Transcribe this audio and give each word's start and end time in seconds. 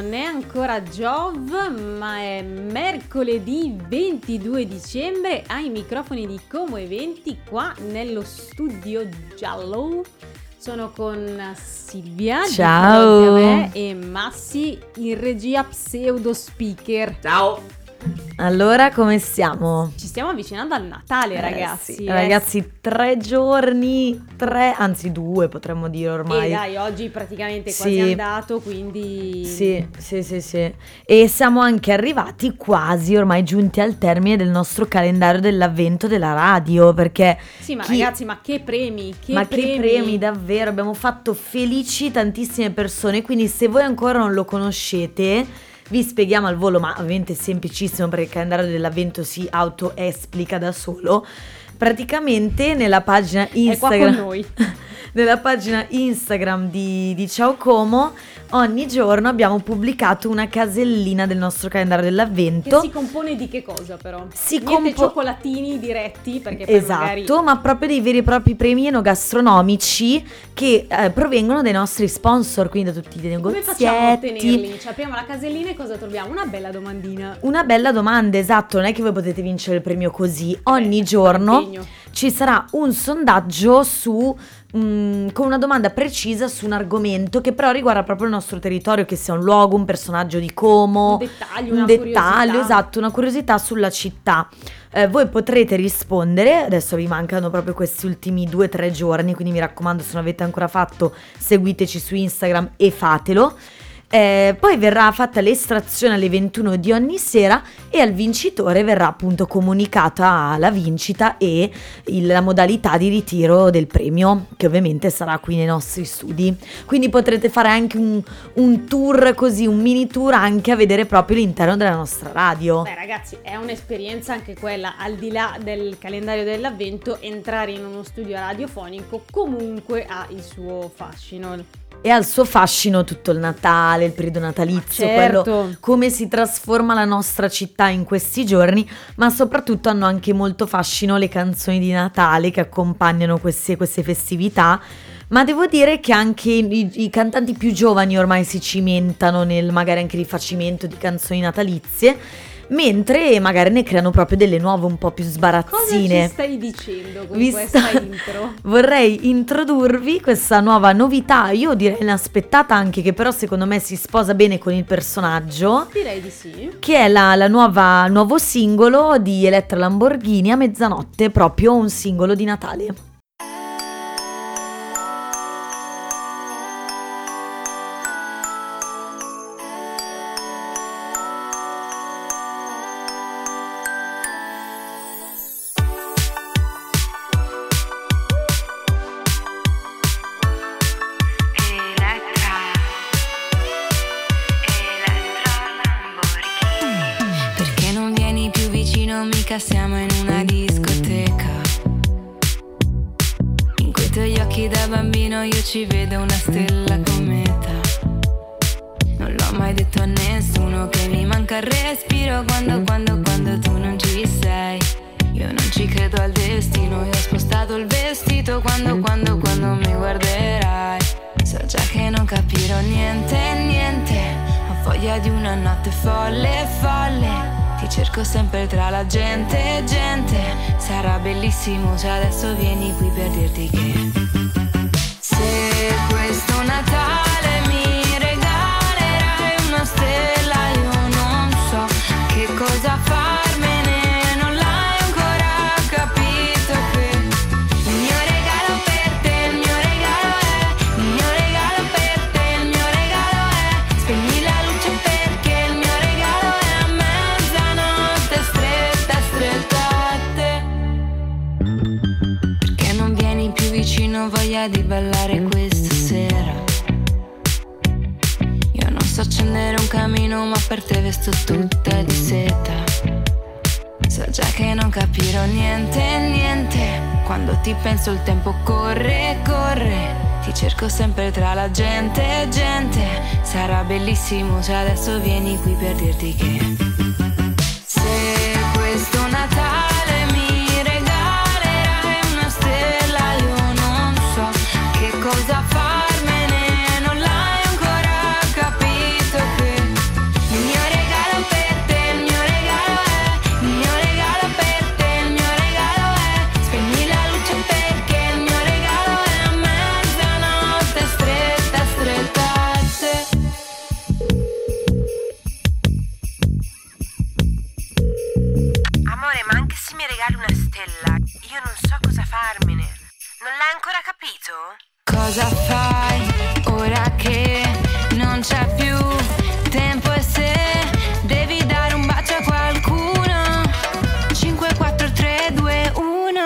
non 0.00 0.14
è 0.14 0.22
ancora 0.22 0.80
Giove, 0.80 1.68
ma 1.70 2.18
è 2.18 2.40
mercoledì 2.40 3.76
22 3.88 4.64
dicembre 4.68 5.42
ai 5.48 5.70
microfoni 5.70 6.24
di 6.24 6.38
Como 6.48 6.76
Eventi 6.76 7.38
qua 7.48 7.74
nello 7.90 8.22
studio 8.22 9.08
giallo. 9.36 10.04
Sono 10.56 10.92
con 10.92 11.52
Silvia 11.60 12.46
Ciao. 12.46 13.70
e 13.72 13.94
Massi 13.94 14.78
in 14.96 15.20
regia 15.20 15.64
pseudo 15.64 16.32
speaker. 16.32 17.18
Ciao! 17.20 17.77
Allora, 18.40 18.92
come 18.92 19.18
siamo? 19.18 19.90
Ci 19.96 20.06
stiamo 20.06 20.30
avvicinando 20.30 20.72
al 20.72 20.84
Natale, 20.84 21.34
Eh, 21.34 21.40
ragazzi. 21.40 21.94
sì. 21.94 22.04
eh. 22.04 22.12
Ragazzi, 22.12 22.70
tre 22.80 23.16
giorni, 23.16 24.24
tre, 24.36 24.72
anzi 24.78 25.10
due 25.10 25.48
potremmo 25.48 25.88
dire 25.88 26.06
E 26.06 26.10
ormai. 26.10 26.50
dai, 26.50 26.76
oggi 26.76 27.08
praticamente 27.08 27.70
è 27.70 27.74
quasi 27.74 27.94
Sì. 27.94 28.00
andato, 28.00 28.60
quindi... 28.60 29.44
Sì, 29.44 29.84
sì, 29.98 30.22
sì, 30.22 30.40
sì. 30.40 30.72
E 31.04 31.26
siamo 31.26 31.60
anche 31.60 31.90
arrivati 31.92 32.54
quasi 32.56 33.16
ormai 33.16 33.42
giunti 33.42 33.80
al 33.80 33.98
termine 33.98 34.36
del 34.36 34.48
nostro 34.50 34.86
calendario 34.86 35.40
dell'avvento 35.40 36.06
della 36.06 36.32
radio, 36.32 36.94
perché 36.94 37.36
Sì, 37.58 37.74
ma 37.74 37.82
Chi- 37.82 37.98
ragazzi, 37.98 38.24
ma 38.24 38.38
che 38.40 38.60
premi, 38.60 39.12
che 39.18 39.32
ma 39.32 39.44
premi. 39.46 39.72
che 39.72 39.78
premi 39.80 40.18
davvero, 40.18 40.70
abbiamo 40.70 40.94
fatto 40.94 41.34
felici 41.34 42.12
tantissime 42.12 42.70
persone, 42.70 43.22
quindi 43.22 43.48
se 43.48 43.66
voi 43.66 43.82
ancora 43.82 44.18
non 44.20 44.32
lo 44.32 44.44
conoscete, 44.44 45.66
vi 45.88 46.02
spieghiamo 46.02 46.46
al 46.46 46.56
volo, 46.56 46.78
ma 46.80 46.94
ovviamente 46.98 47.32
è 47.32 47.36
semplicissimo 47.36 48.08
perché 48.08 48.24
il 48.24 48.30
calendario 48.30 48.66
dell'avvento 48.66 49.24
si 49.24 49.46
autoesplica 49.50 50.58
da 50.58 50.72
solo. 50.72 51.26
Praticamente 51.78 52.74
nella 52.74 53.02
pagina 53.02 53.44
È 53.44 53.50
qua 53.50 53.60
Instagram 53.60 54.14
con 54.16 54.24
noi. 54.24 54.44
nella 55.12 55.38
pagina 55.38 55.86
Instagram 55.88 56.70
di, 56.70 57.14
di 57.14 57.28
Ciao 57.28 57.54
Como 57.54 58.12
ogni 58.50 58.86
giorno 58.86 59.28
abbiamo 59.28 59.58
pubblicato 59.60 60.28
una 60.28 60.48
casellina 60.48 61.26
del 61.26 61.36
nostro 61.38 61.68
calendario 61.68 62.04
Che 62.04 62.10
dell'avvento 62.10 62.80
si 62.80 62.90
compone 62.90 63.36
di 63.36 63.48
che 63.48 63.62
cosa 63.62 63.96
però? 63.96 64.26
Si 64.32 64.58
Niente 64.58 64.74
compo- 64.74 65.00
cioccolatini 65.02 65.78
diretti 65.78 66.40
perché 66.40 66.64
poi 66.64 66.74
Esatto, 66.74 67.00
magari... 67.00 67.24
ma 67.44 67.58
proprio 67.58 67.88
dei 67.88 68.00
veri 68.00 68.18
e 68.18 68.22
propri 68.22 68.54
premi 68.54 68.86
enogastronomici 68.86 70.24
che 70.54 70.86
eh, 70.88 71.10
provengono 71.10 71.62
dai 71.62 71.72
nostri 71.72 72.08
sponsor, 72.08 72.68
quindi 72.68 72.90
da 72.92 73.00
tutti 73.00 73.24
i 73.24 73.40
Come 73.40 73.62
facciamo 73.62 74.08
a 74.08 74.12
ottenerli? 74.12 74.78
Ci 74.80 74.88
apriamo 74.88 75.14
la 75.14 75.24
casellina 75.24 75.70
e 75.70 75.74
cosa 75.74 75.96
troviamo? 75.96 76.30
Una 76.30 76.46
bella 76.46 76.70
domandina. 76.70 77.36
Una 77.40 77.62
bella 77.64 77.92
domanda, 77.92 78.38
esatto, 78.38 78.78
non 78.78 78.86
è 78.86 78.92
che 78.92 79.02
voi 79.02 79.12
potete 79.12 79.40
vincere 79.42 79.76
il 79.76 79.82
premio 79.82 80.10
così. 80.10 80.58
Ogni 80.64 80.98
Beh, 81.00 81.04
giorno 81.04 81.67
impegno. 81.68 81.86
ci 82.10 82.30
sarà 82.30 82.64
un 82.72 82.92
sondaggio 82.92 83.82
su 83.82 84.36
mm, 84.76 85.28
con 85.32 85.46
una 85.46 85.58
domanda 85.58 85.90
precisa 85.90 86.48
su 86.48 86.66
un 86.66 86.72
argomento 86.72 87.40
che 87.40 87.52
però 87.52 87.70
riguarda 87.70 88.02
proprio 88.02 88.26
il 88.26 88.32
nostro 88.32 88.58
territorio, 88.58 89.04
che 89.04 89.16
sia 89.16 89.34
un 89.34 89.40
luogo, 89.40 89.76
un 89.76 89.84
personaggio 89.84 90.38
di 90.38 90.52
Como, 90.52 91.12
Un 91.12 91.18
dettaglio, 91.18 91.72
un 91.72 91.76
una 91.78 91.86
dettaglio, 91.86 92.60
esatto, 92.60 92.98
una 92.98 93.10
curiosità 93.10 93.58
sulla 93.58 93.90
città. 93.90 94.48
Eh, 94.90 95.06
voi 95.06 95.28
potrete 95.28 95.76
rispondere, 95.76 96.62
adesso 96.62 96.96
vi 96.96 97.06
mancano 97.06 97.50
proprio 97.50 97.74
questi 97.74 98.06
ultimi 98.06 98.46
due 98.46 98.66
o 98.66 98.68
tre 98.68 98.90
giorni, 98.90 99.34
quindi 99.34 99.52
mi 99.52 99.60
raccomando 99.60 100.02
se 100.02 100.10
non 100.14 100.22
avete 100.22 100.44
ancora 100.44 100.66
fatto 100.66 101.14
seguiteci 101.38 101.98
su 101.98 102.14
Instagram 102.14 102.70
e 102.76 102.90
fatelo. 102.90 103.56
Eh, 104.10 104.56
poi 104.58 104.78
verrà 104.78 105.12
fatta 105.12 105.42
l'estrazione 105.42 106.14
alle 106.14 106.30
21 106.30 106.76
di 106.76 106.92
ogni 106.92 107.18
sera 107.18 107.62
e 107.90 108.00
al 108.00 108.12
vincitore 108.12 108.82
verrà 108.82 109.06
appunto 109.06 109.46
comunicata 109.46 110.56
la 110.58 110.70
vincita 110.70 111.36
e 111.36 111.70
il- 112.06 112.26
la 112.26 112.40
modalità 112.40 112.96
di 112.96 113.10
ritiro 113.10 113.68
del 113.68 113.86
premio 113.86 114.46
che 114.56 114.66
ovviamente 114.66 115.10
sarà 115.10 115.38
qui 115.38 115.56
nei 115.56 115.66
nostri 115.66 116.06
studi 116.06 116.56
quindi 116.86 117.10
potrete 117.10 117.50
fare 117.50 117.68
anche 117.68 117.98
un, 117.98 118.22
un 118.54 118.86
tour 118.86 119.34
così 119.34 119.66
un 119.66 119.78
mini 119.78 120.06
tour 120.06 120.32
anche 120.32 120.70
a 120.70 120.76
vedere 120.76 121.04
proprio 121.04 121.36
l'interno 121.36 121.76
della 121.76 121.94
nostra 121.94 122.32
radio 122.32 122.84
Beh 122.84 122.94
ragazzi, 122.94 123.36
è 123.42 123.56
un'esperienza 123.56 124.32
anche 124.32 124.54
quella, 124.54 124.94
al 124.96 125.16
di 125.16 125.30
là 125.30 125.58
del 125.62 125.98
calendario 125.98 126.44
dell'avvento, 126.44 127.20
entrare 127.20 127.72
in 127.72 127.84
uno 127.84 128.02
studio 128.04 128.36
radiofonico 128.36 129.24
comunque 129.30 130.06
ha 130.08 130.26
il 130.30 130.42
suo 130.42 130.90
fascino. 130.94 131.86
E 132.00 132.10
al 132.10 132.24
suo 132.24 132.44
fascino 132.44 133.04
tutto 133.04 133.30
il 133.30 133.38
Natale 133.38 134.04
il 134.04 134.12
periodo 134.12 134.38
natalizio 134.38 135.04
Certo. 135.04 135.42
quello 135.42 135.76
come 135.80 136.10
si 136.10 136.28
trasforma 136.28 136.94
la 136.94 137.04
nostra 137.04 137.48
città 137.48 137.88
in 137.88 138.04
questi 138.04 138.46
giorni, 138.46 138.88
ma 139.16 139.30
soprattutto 139.30 139.88
hanno 139.88 140.06
anche 140.06 140.32
molto 140.32 140.66
fascino 140.66 141.16
le 141.16 141.28
canzoni 141.28 141.78
di 141.78 141.90
Natale 141.90 142.50
che 142.50 142.60
accompagnano 142.60 143.38
queste, 143.38 143.76
queste 143.76 144.02
festività. 144.02 144.80
Ma 145.28 145.44
devo 145.44 145.66
dire 145.66 146.00
che 146.00 146.12
anche 146.14 146.50
i, 146.50 146.90
i 147.04 147.10
cantanti 147.10 147.52
più 147.52 147.70
giovani 147.72 148.18
ormai 148.18 148.44
si 148.44 148.60
cimentano 148.62 149.44
nel 149.44 149.72
magari 149.72 150.00
anche 150.00 150.16
rifacimento 150.16 150.86
di 150.86 150.96
canzoni 150.96 151.40
natalizie, 151.40 152.16
mentre 152.68 153.38
magari 153.40 153.70
ne 153.70 153.82
creano 153.82 154.10
proprio 154.10 154.36
delle 154.36 154.58
nuove 154.58 154.86
un 154.86 154.98
po' 154.98 155.10
più 155.10 155.24
Cosa 155.24 155.36
sbarazzine. 155.36 156.26
ci 156.26 156.32
stai 156.32 156.58
dicendo 156.58 157.26
con 157.26 157.36
Vi 157.38 157.50
questa 157.50 157.80
sto- 157.80 157.98
intro? 158.02 158.52
Vorrei 158.64 159.28
introdurvi 159.28 160.20
questa 160.20 160.60
nuova 160.60 160.92
novità, 160.92 161.50
io 161.50 161.74
direi 161.74 161.98
inaspettata 162.00 162.74
anche 162.74 163.02
che 163.02 163.12
però 163.12 163.30
secondo 163.30 163.66
me 163.66 163.78
si 163.78 163.96
sposa 163.96 164.34
bene 164.34 164.58
con 164.58 164.72
il 164.72 164.84
personaggio, 164.84 165.86
Direi 165.92 166.20
di 166.20 166.30
sì. 166.30 166.70
che 166.78 166.96
è 166.96 167.08
la, 167.08 167.34
la 167.34 167.48
nuova, 167.48 168.06
nuovo 168.08 168.38
singolo 168.38 169.16
di 169.18 169.46
Elettra 169.46 169.78
Lamborghini 169.78 170.50
a 170.50 170.56
mezzanotte, 170.56 171.30
proprio 171.30 171.74
un 171.74 171.88
singolo 171.90 172.34
di 172.34 172.44
Natale. 172.44 172.86
Capirò 222.28 222.80
niente, 222.80 223.36
niente. 223.54 224.36
Ho 224.68 224.82
voglia 224.82 225.18
di 225.18 225.30
una 225.30 225.54
notte 225.54 225.90
folle, 225.90 226.68
folle. 226.78 227.56
Ti 227.80 227.88
cerco 227.88 228.22
sempre 228.22 228.66
tra 228.66 228.90
la 228.90 229.06
gente, 229.06 229.82
gente. 229.86 230.38
Sarà 230.76 231.18
bellissimo 231.18 231.96
se 231.96 232.08
adesso 232.08 232.54
vieni 232.54 232.94
qui 232.96 233.08
per 233.14 233.30
dirti 233.30 233.70
che. 233.70 234.12
Se 235.20 235.94
questo 236.10 236.62
Natale 236.64 237.37
di 264.68 264.82
ballare 264.82 265.42
questa 265.42 265.94
sera. 265.94 266.52
Io 268.72 268.90
non 268.90 269.00
so 269.00 269.22
accendere 269.22 269.80
un 269.80 269.88
camino, 269.88 270.44
ma 270.44 270.56
per 270.66 270.82
te 270.82 271.00
vesto 271.00 271.30
tutta 271.44 272.02
di 272.02 272.14
seta. 272.14 272.84
So 274.08 274.24
già 274.30 274.44
che 274.54 274.74
non 274.74 274.90
capirò 274.90 275.44
niente, 275.44 276.00
niente. 276.18 277.00
Quando 277.24 277.58
ti 277.62 277.74
penso 277.82 278.10
il 278.10 278.22
tempo 278.22 278.54
corre, 278.64 279.38
corre. 279.44 280.26
Ti 280.44 280.54
cerco 280.54 280.88
sempre 280.88 281.30
tra 281.30 281.54
la 281.54 281.70
gente, 281.70 282.48
gente. 282.50 283.06
Sarà 283.42 283.84
bellissimo 283.84 284.62
se 284.62 284.74
adesso 284.74 285.18
vieni 285.20 285.58
qui 285.60 285.72
per 285.72 285.94
dirti 285.94 286.34
che. 286.34 287.07
Donatella, 320.78 321.16
io 321.50 321.60
non 321.64 321.74
so 321.74 321.96
cosa 322.00 322.22
farmene. 322.22 322.86
Non 323.42 323.52
l'hai 323.58 323.72
ancora 323.74 323.98
capito? 324.04 324.76
Cosa 325.02 325.46
fai 325.66 326.62
ora 326.66 327.10
che 327.16 327.62
non 328.14 328.40
c'è 328.40 328.64
più 328.76 328.96
tempo 329.70 330.12
e 330.12 330.22
se 330.22 330.52
devi 331.22 331.66
dare 331.66 331.94
un 331.94 332.06
bacio 332.06 332.34
a 332.34 332.42
qualcuno? 332.42 333.62
5, 334.32 334.74
4, 334.76 335.12
3, 335.12 335.48
2, 335.54 335.92
1. 335.96 336.40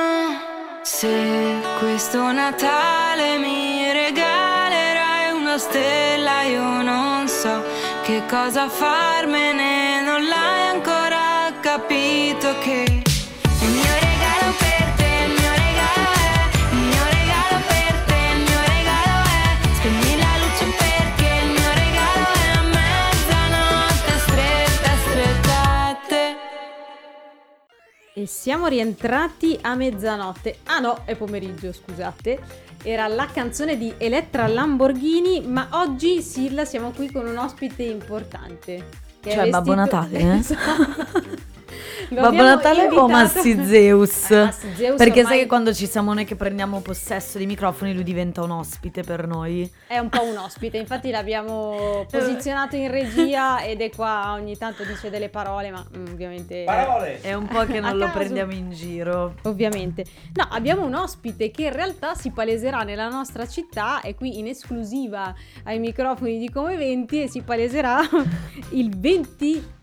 Se 0.81 1.61
questo 1.79 2.33
Natale 2.33 3.37
mi 3.37 3.93
regalerai 3.93 5.33
una 5.33 5.59
stella, 5.59 6.43
io 6.45 6.81
non 6.81 7.29
so 7.29 7.63
che 8.03 8.23
cosa 8.27 8.67
farmene, 8.71 10.01
non 10.01 10.27
l'hai 10.27 10.69
ancora 10.71 11.53
capito 11.61 12.59
che... 12.61 13.12
E 28.23 28.27
siamo 28.29 28.69
rientrati 28.69 29.59
a 29.63 29.75
mezzanotte. 29.75 30.59
Ah 30.67 30.79
no, 30.79 31.01
è 31.05 31.17
pomeriggio, 31.17 31.73
scusate. 31.73 32.39
Era 32.85 33.09
la 33.09 33.27
canzone 33.27 33.77
di 33.77 33.93
Elettra 33.99 34.47
Lamborghini, 34.47 35.41
ma 35.41 35.67
oggi 35.73 36.23
Silla 36.23 36.65
siamo 36.65 36.93
qui 36.93 37.11
con 37.11 37.27
un 37.27 37.37
ospite 37.37 37.83
importante. 37.83 38.89
Cioè, 39.25 39.51
Babbo 39.51 39.75
vestito- 39.75 39.75
Natale, 39.75 40.19
eh? 40.39 41.52
Babbo 42.21 42.43
Natale 42.43 42.81
o 42.81 42.85
invitato- 42.85 43.09
Massi 43.09 43.65
Zeus? 43.65 44.31
Eh, 44.31 44.45
Massi 44.45 44.75
Zeus 44.75 44.97
Perché 44.97 45.21
ormai 45.21 45.33
sai 45.33 45.39
che 45.43 45.47
quando 45.47 45.73
ci 45.73 45.87
siamo 45.87 46.13
noi 46.15 46.25
che 46.25 46.37
prendiamo 46.37 46.81
possesso 46.81 47.39
dei 47.39 47.47
microfoni 47.47 47.95
lui 47.95 48.03
diventa 48.05 48.43
un 48.43 48.51
ospite 48.51 49.03
per 49.03 49.27
noi. 49.27 49.71
È 49.87 49.99
un 49.99 50.09
po' 50.09 50.23
un 50.25 50.37
ospite, 50.37 50.77
infatti 50.77 51.11
l'abbiamo 51.11 52.07
posizionato 52.11 52.77
in 52.77 52.91
regia 52.91 53.63
ed 53.63 53.81
è 53.81 53.91
qua, 53.91 54.33
ogni 54.33 54.57
tanto 54.57 54.85
dice 54.85 55.11
delle 55.11 55.29
parole, 55.29 55.71
ma 55.71 55.85
mm, 55.97 56.07
ovviamente... 56.07 56.65
Parole! 56.65 57.21
È 57.21 57.35
un 57.35 57.47
po' 57.47 57.65
che 57.65 57.79
non 57.81 57.97
lo 57.97 58.07
caso. 58.07 58.19
prendiamo 58.19 58.53
in 58.53 58.71
giro. 58.71 59.35
Ovviamente. 59.43 60.05
No, 60.35 60.47
abbiamo 60.51 60.85
un 60.85 60.95
ospite 60.95 61.51
che 61.51 61.65
in 61.65 61.73
realtà 61.73 62.15
si 62.15 62.31
paleserà 62.31 62.83
nella 62.83 63.09
nostra 63.09 63.47
città, 63.47 64.01
è 64.01 64.15
qui 64.15 64.39
in 64.39 64.47
esclusiva 64.47 65.35
ai 65.65 65.79
microfoni 65.79 66.39
di 66.39 66.51
Come 66.51 66.77
20 66.77 67.23
e 67.23 67.29
si 67.29 67.41
paleserà 67.43 68.01
il 68.71 68.97
20... 68.99 69.81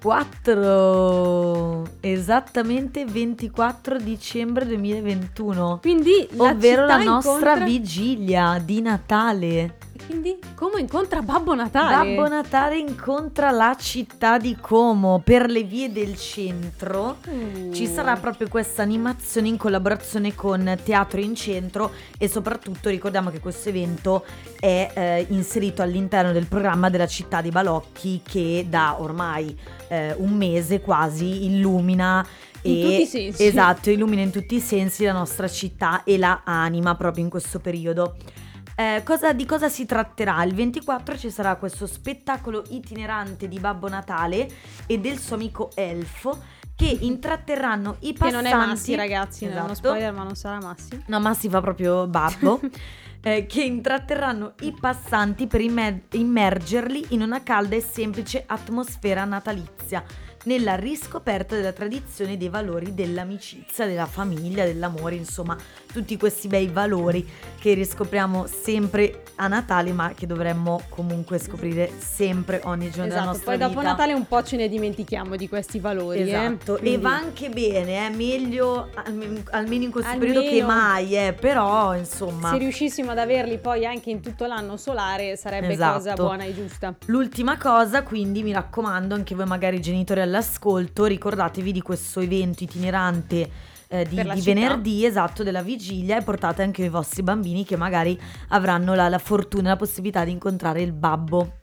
4 0.00 1.82
esattamente 2.00 3.04
24 3.04 3.98
dicembre 3.98 4.66
2021 4.66 5.78
Quindi 5.80 6.28
ovvero 6.36 6.86
la 6.86 6.98
nostra 6.98 7.32
incontra- 7.32 7.64
vigilia 7.64 8.60
di 8.64 8.80
Natale 8.80 9.77
Quindi 10.08 10.38
come 10.54 10.80
incontra 10.80 11.20
Babbo 11.20 11.54
Natale? 11.54 12.14
Babbo 12.14 12.28
Natale 12.28 12.78
incontra 12.78 13.50
la 13.50 13.76
città 13.78 14.38
di 14.38 14.56
Como 14.58 15.20
per 15.22 15.50
le 15.50 15.64
vie 15.64 15.92
del 15.92 16.16
centro 16.16 17.16
Uh. 17.28 17.72
Ci 17.72 17.86
sarà 17.86 18.16
proprio 18.16 18.48
questa 18.48 18.82
animazione 18.82 19.48
in 19.48 19.56
collaborazione 19.56 20.34
con 20.34 20.78
Teatro 20.82 21.20
in 21.20 21.34
Centro 21.34 21.92
e 22.16 22.28
soprattutto 22.28 22.88
ricordiamo 22.88 23.30
che 23.30 23.40
questo 23.40 23.68
evento 23.68 24.24
è 24.58 24.90
eh, 24.94 25.26
inserito 25.30 25.82
all'interno 25.82 26.32
del 26.32 26.46
programma 26.46 26.88
della 26.88 27.06
città 27.06 27.40
di 27.40 27.50
Balocchi 27.50 28.22
che 28.24 28.66
da 28.68 28.96
ormai 28.98 29.56
eh, 29.88 30.14
un 30.18 30.36
mese 30.36 30.80
quasi 30.80 31.46
illumina 31.46 32.26
In 32.62 32.76
e, 32.76 32.82
tutti 32.82 33.02
i 33.02 33.06
sensi. 33.06 33.44
Esatto, 33.44 33.90
illumina 33.90 34.22
in 34.22 34.30
tutti 34.30 34.54
i 34.54 34.60
sensi 34.60 35.04
la 35.04 35.12
nostra 35.12 35.48
città 35.48 36.02
e 36.04 36.16
la 36.16 36.42
anima 36.44 36.94
proprio 36.94 37.24
in 37.24 37.30
questo 37.30 37.58
periodo. 37.58 38.16
Eh, 38.80 39.02
cosa- 39.04 39.32
di 39.32 39.44
cosa 39.44 39.68
si 39.68 39.86
tratterà? 39.86 40.40
Il 40.44 40.54
24 40.54 41.18
ci 41.18 41.30
sarà 41.30 41.56
questo 41.56 41.84
spettacolo 41.84 42.62
itinerante 42.68 43.48
di 43.48 43.58
Babbo 43.58 43.88
Natale 43.88 44.48
e 44.86 45.00
del 45.00 45.18
suo 45.18 45.34
amico 45.34 45.70
Elfo 45.74 46.38
che 46.76 46.86
intratterranno 47.00 47.96
i 48.00 48.12
Che 48.12 48.18
passanti. 48.20 48.34
non 48.50 48.62
è 48.62 48.66
Massi 48.66 48.94
ragazzi, 48.94 49.46
non 49.46 49.54
è 49.56 49.60
uno 49.62 49.72
Esatto. 49.72 49.88
spoiler 49.88 50.12
ma 50.12 50.22
non 50.22 50.36
sarà 50.36 50.58
Massi. 50.60 51.02
No, 51.06 51.18
Massi 51.18 51.48
fa 51.48 51.60
proprio 51.60 52.06
babbo. 52.06 52.60
eh, 53.20 53.46
che 53.46 53.64
intratterranno 53.64 54.52
i 54.60 54.72
passanti 54.78 55.48
per 55.48 55.60
immer- 55.60 56.02
immergerli 56.12 57.06
in 57.08 57.22
una 57.22 57.42
calda 57.42 57.74
e 57.74 57.80
semplice 57.80 58.44
atmosfera 58.46 59.24
natalizia, 59.24 60.04
nella 60.44 60.74
riscoperta 60.76 61.54
della 61.56 61.72
tradizione 61.72 62.32
e 62.32 62.36
dei 62.36 62.48
valori 62.48 62.94
dell'amicizia, 62.94 63.86
della 63.86 64.06
famiglia, 64.06 64.64
dell'amore, 64.64 65.14
insomma, 65.16 65.56
tutti 65.92 66.16
questi 66.16 66.48
bei 66.48 66.68
valori 66.68 67.26
che 67.58 67.74
riscopriamo 67.74 68.46
sempre 68.46 69.22
a 69.36 69.48
Natale, 69.48 69.92
ma 69.92 70.12
che 70.14 70.26
dovremmo 70.26 70.80
comunque 70.88 71.38
scoprire 71.38 71.90
sempre 71.98 72.60
ogni 72.64 72.86
giorno 72.90 73.04
della 73.08 73.14
Esatto, 73.20 73.26
nostra 73.26 73.50
poi 73.50 73.58
dopo 73.58 73.78
vita. 73.80 73.90
Natale 73.90 74.12
un 74.12 74.26
po' 74.26 74.42
ce 74.42 74.56
ne 74.56 74.68
dimentichiamo 74.68 75.36
di 75.36 75.48
questi 75.48 75.78
valori. 75.78 76.18
eh. 76.20 76.22
Esatto, 76.22 76.76
e 76.76 76.80
Quindi- 76.80 77.00
va 77.02 77.10
anche 77.16 77.48
bene, 77.48 78.06
eh, 78.06 78.10
meglio 78.10 78.90
alme- 78.94 79.42
almeno 79.50 79.84
in 79.84 79.90
questo 79.90 80.10
Almeno. 80.10 80.32
periodo 80.40 80.56
che 80.56 80.62
mai, 80.64 81.16
eh, 81.16 81.32
però 81.32 81.94
insomma. 81.96 82.50
Se 82.50 82.58
riuscissimo 82.58 83.10
ad 83.10 83.18
averli 83.18 83.58
poi 83.58 83.84
anche 83.86 84.10
in 84.10 84.20
tutto 84.20 84.46
l'anno 84.46 84.76
solare 84.76 85.36
sarebbe 85.36 85.72
Esatto. 85.72 85.98
cosa 85.98 86.14
buona 86.14 86.44
e 86.44 86.54
giusta. 86.54 86.94
L'ultima 87.06 87.56
cosa, 87.58 88.02
quindi 88.02 88.42
mi 88.42 88.52
raccomando, 88.52 89.14
anche 89.14 89.34
voi 89.34 89.46
magari 89.46 89.80
genitori 89.80 90.20
all'ascolto, 90.28 91.06
ricordatevi 91.06 91.72
di 91.72 91.82
questo 91.82 92.20
evento 92.20 92.62
itinerante 92.62 93.50
eh, 93.88 94.04
di, 94.04 94.22
di 94.22 94.40
venerdì, 94.42 95.04
esatto, 95.04 95.42
della 95.42 95.62
vigilia 95.62 96.18
e 96.18 96.22
portate 96.22 96.62
anche 96.62 96.84
i 96.84 96.88
vostri 96.88 97.22
bambini 97.22 97.64
che 97.64 97.76
magari 97.76 98.18
avranno 98.48 98.94
la, 98.94 99.08
la 99.08 99.18
fortuna 99.18 99.68
e 99.68 99.70
la 99.70 99.76
possibilità 99.76 100.24
di 100.24 100.30
incontrare 100.30 100.82
il 100.82 100.92
babbo. 100.92 101.56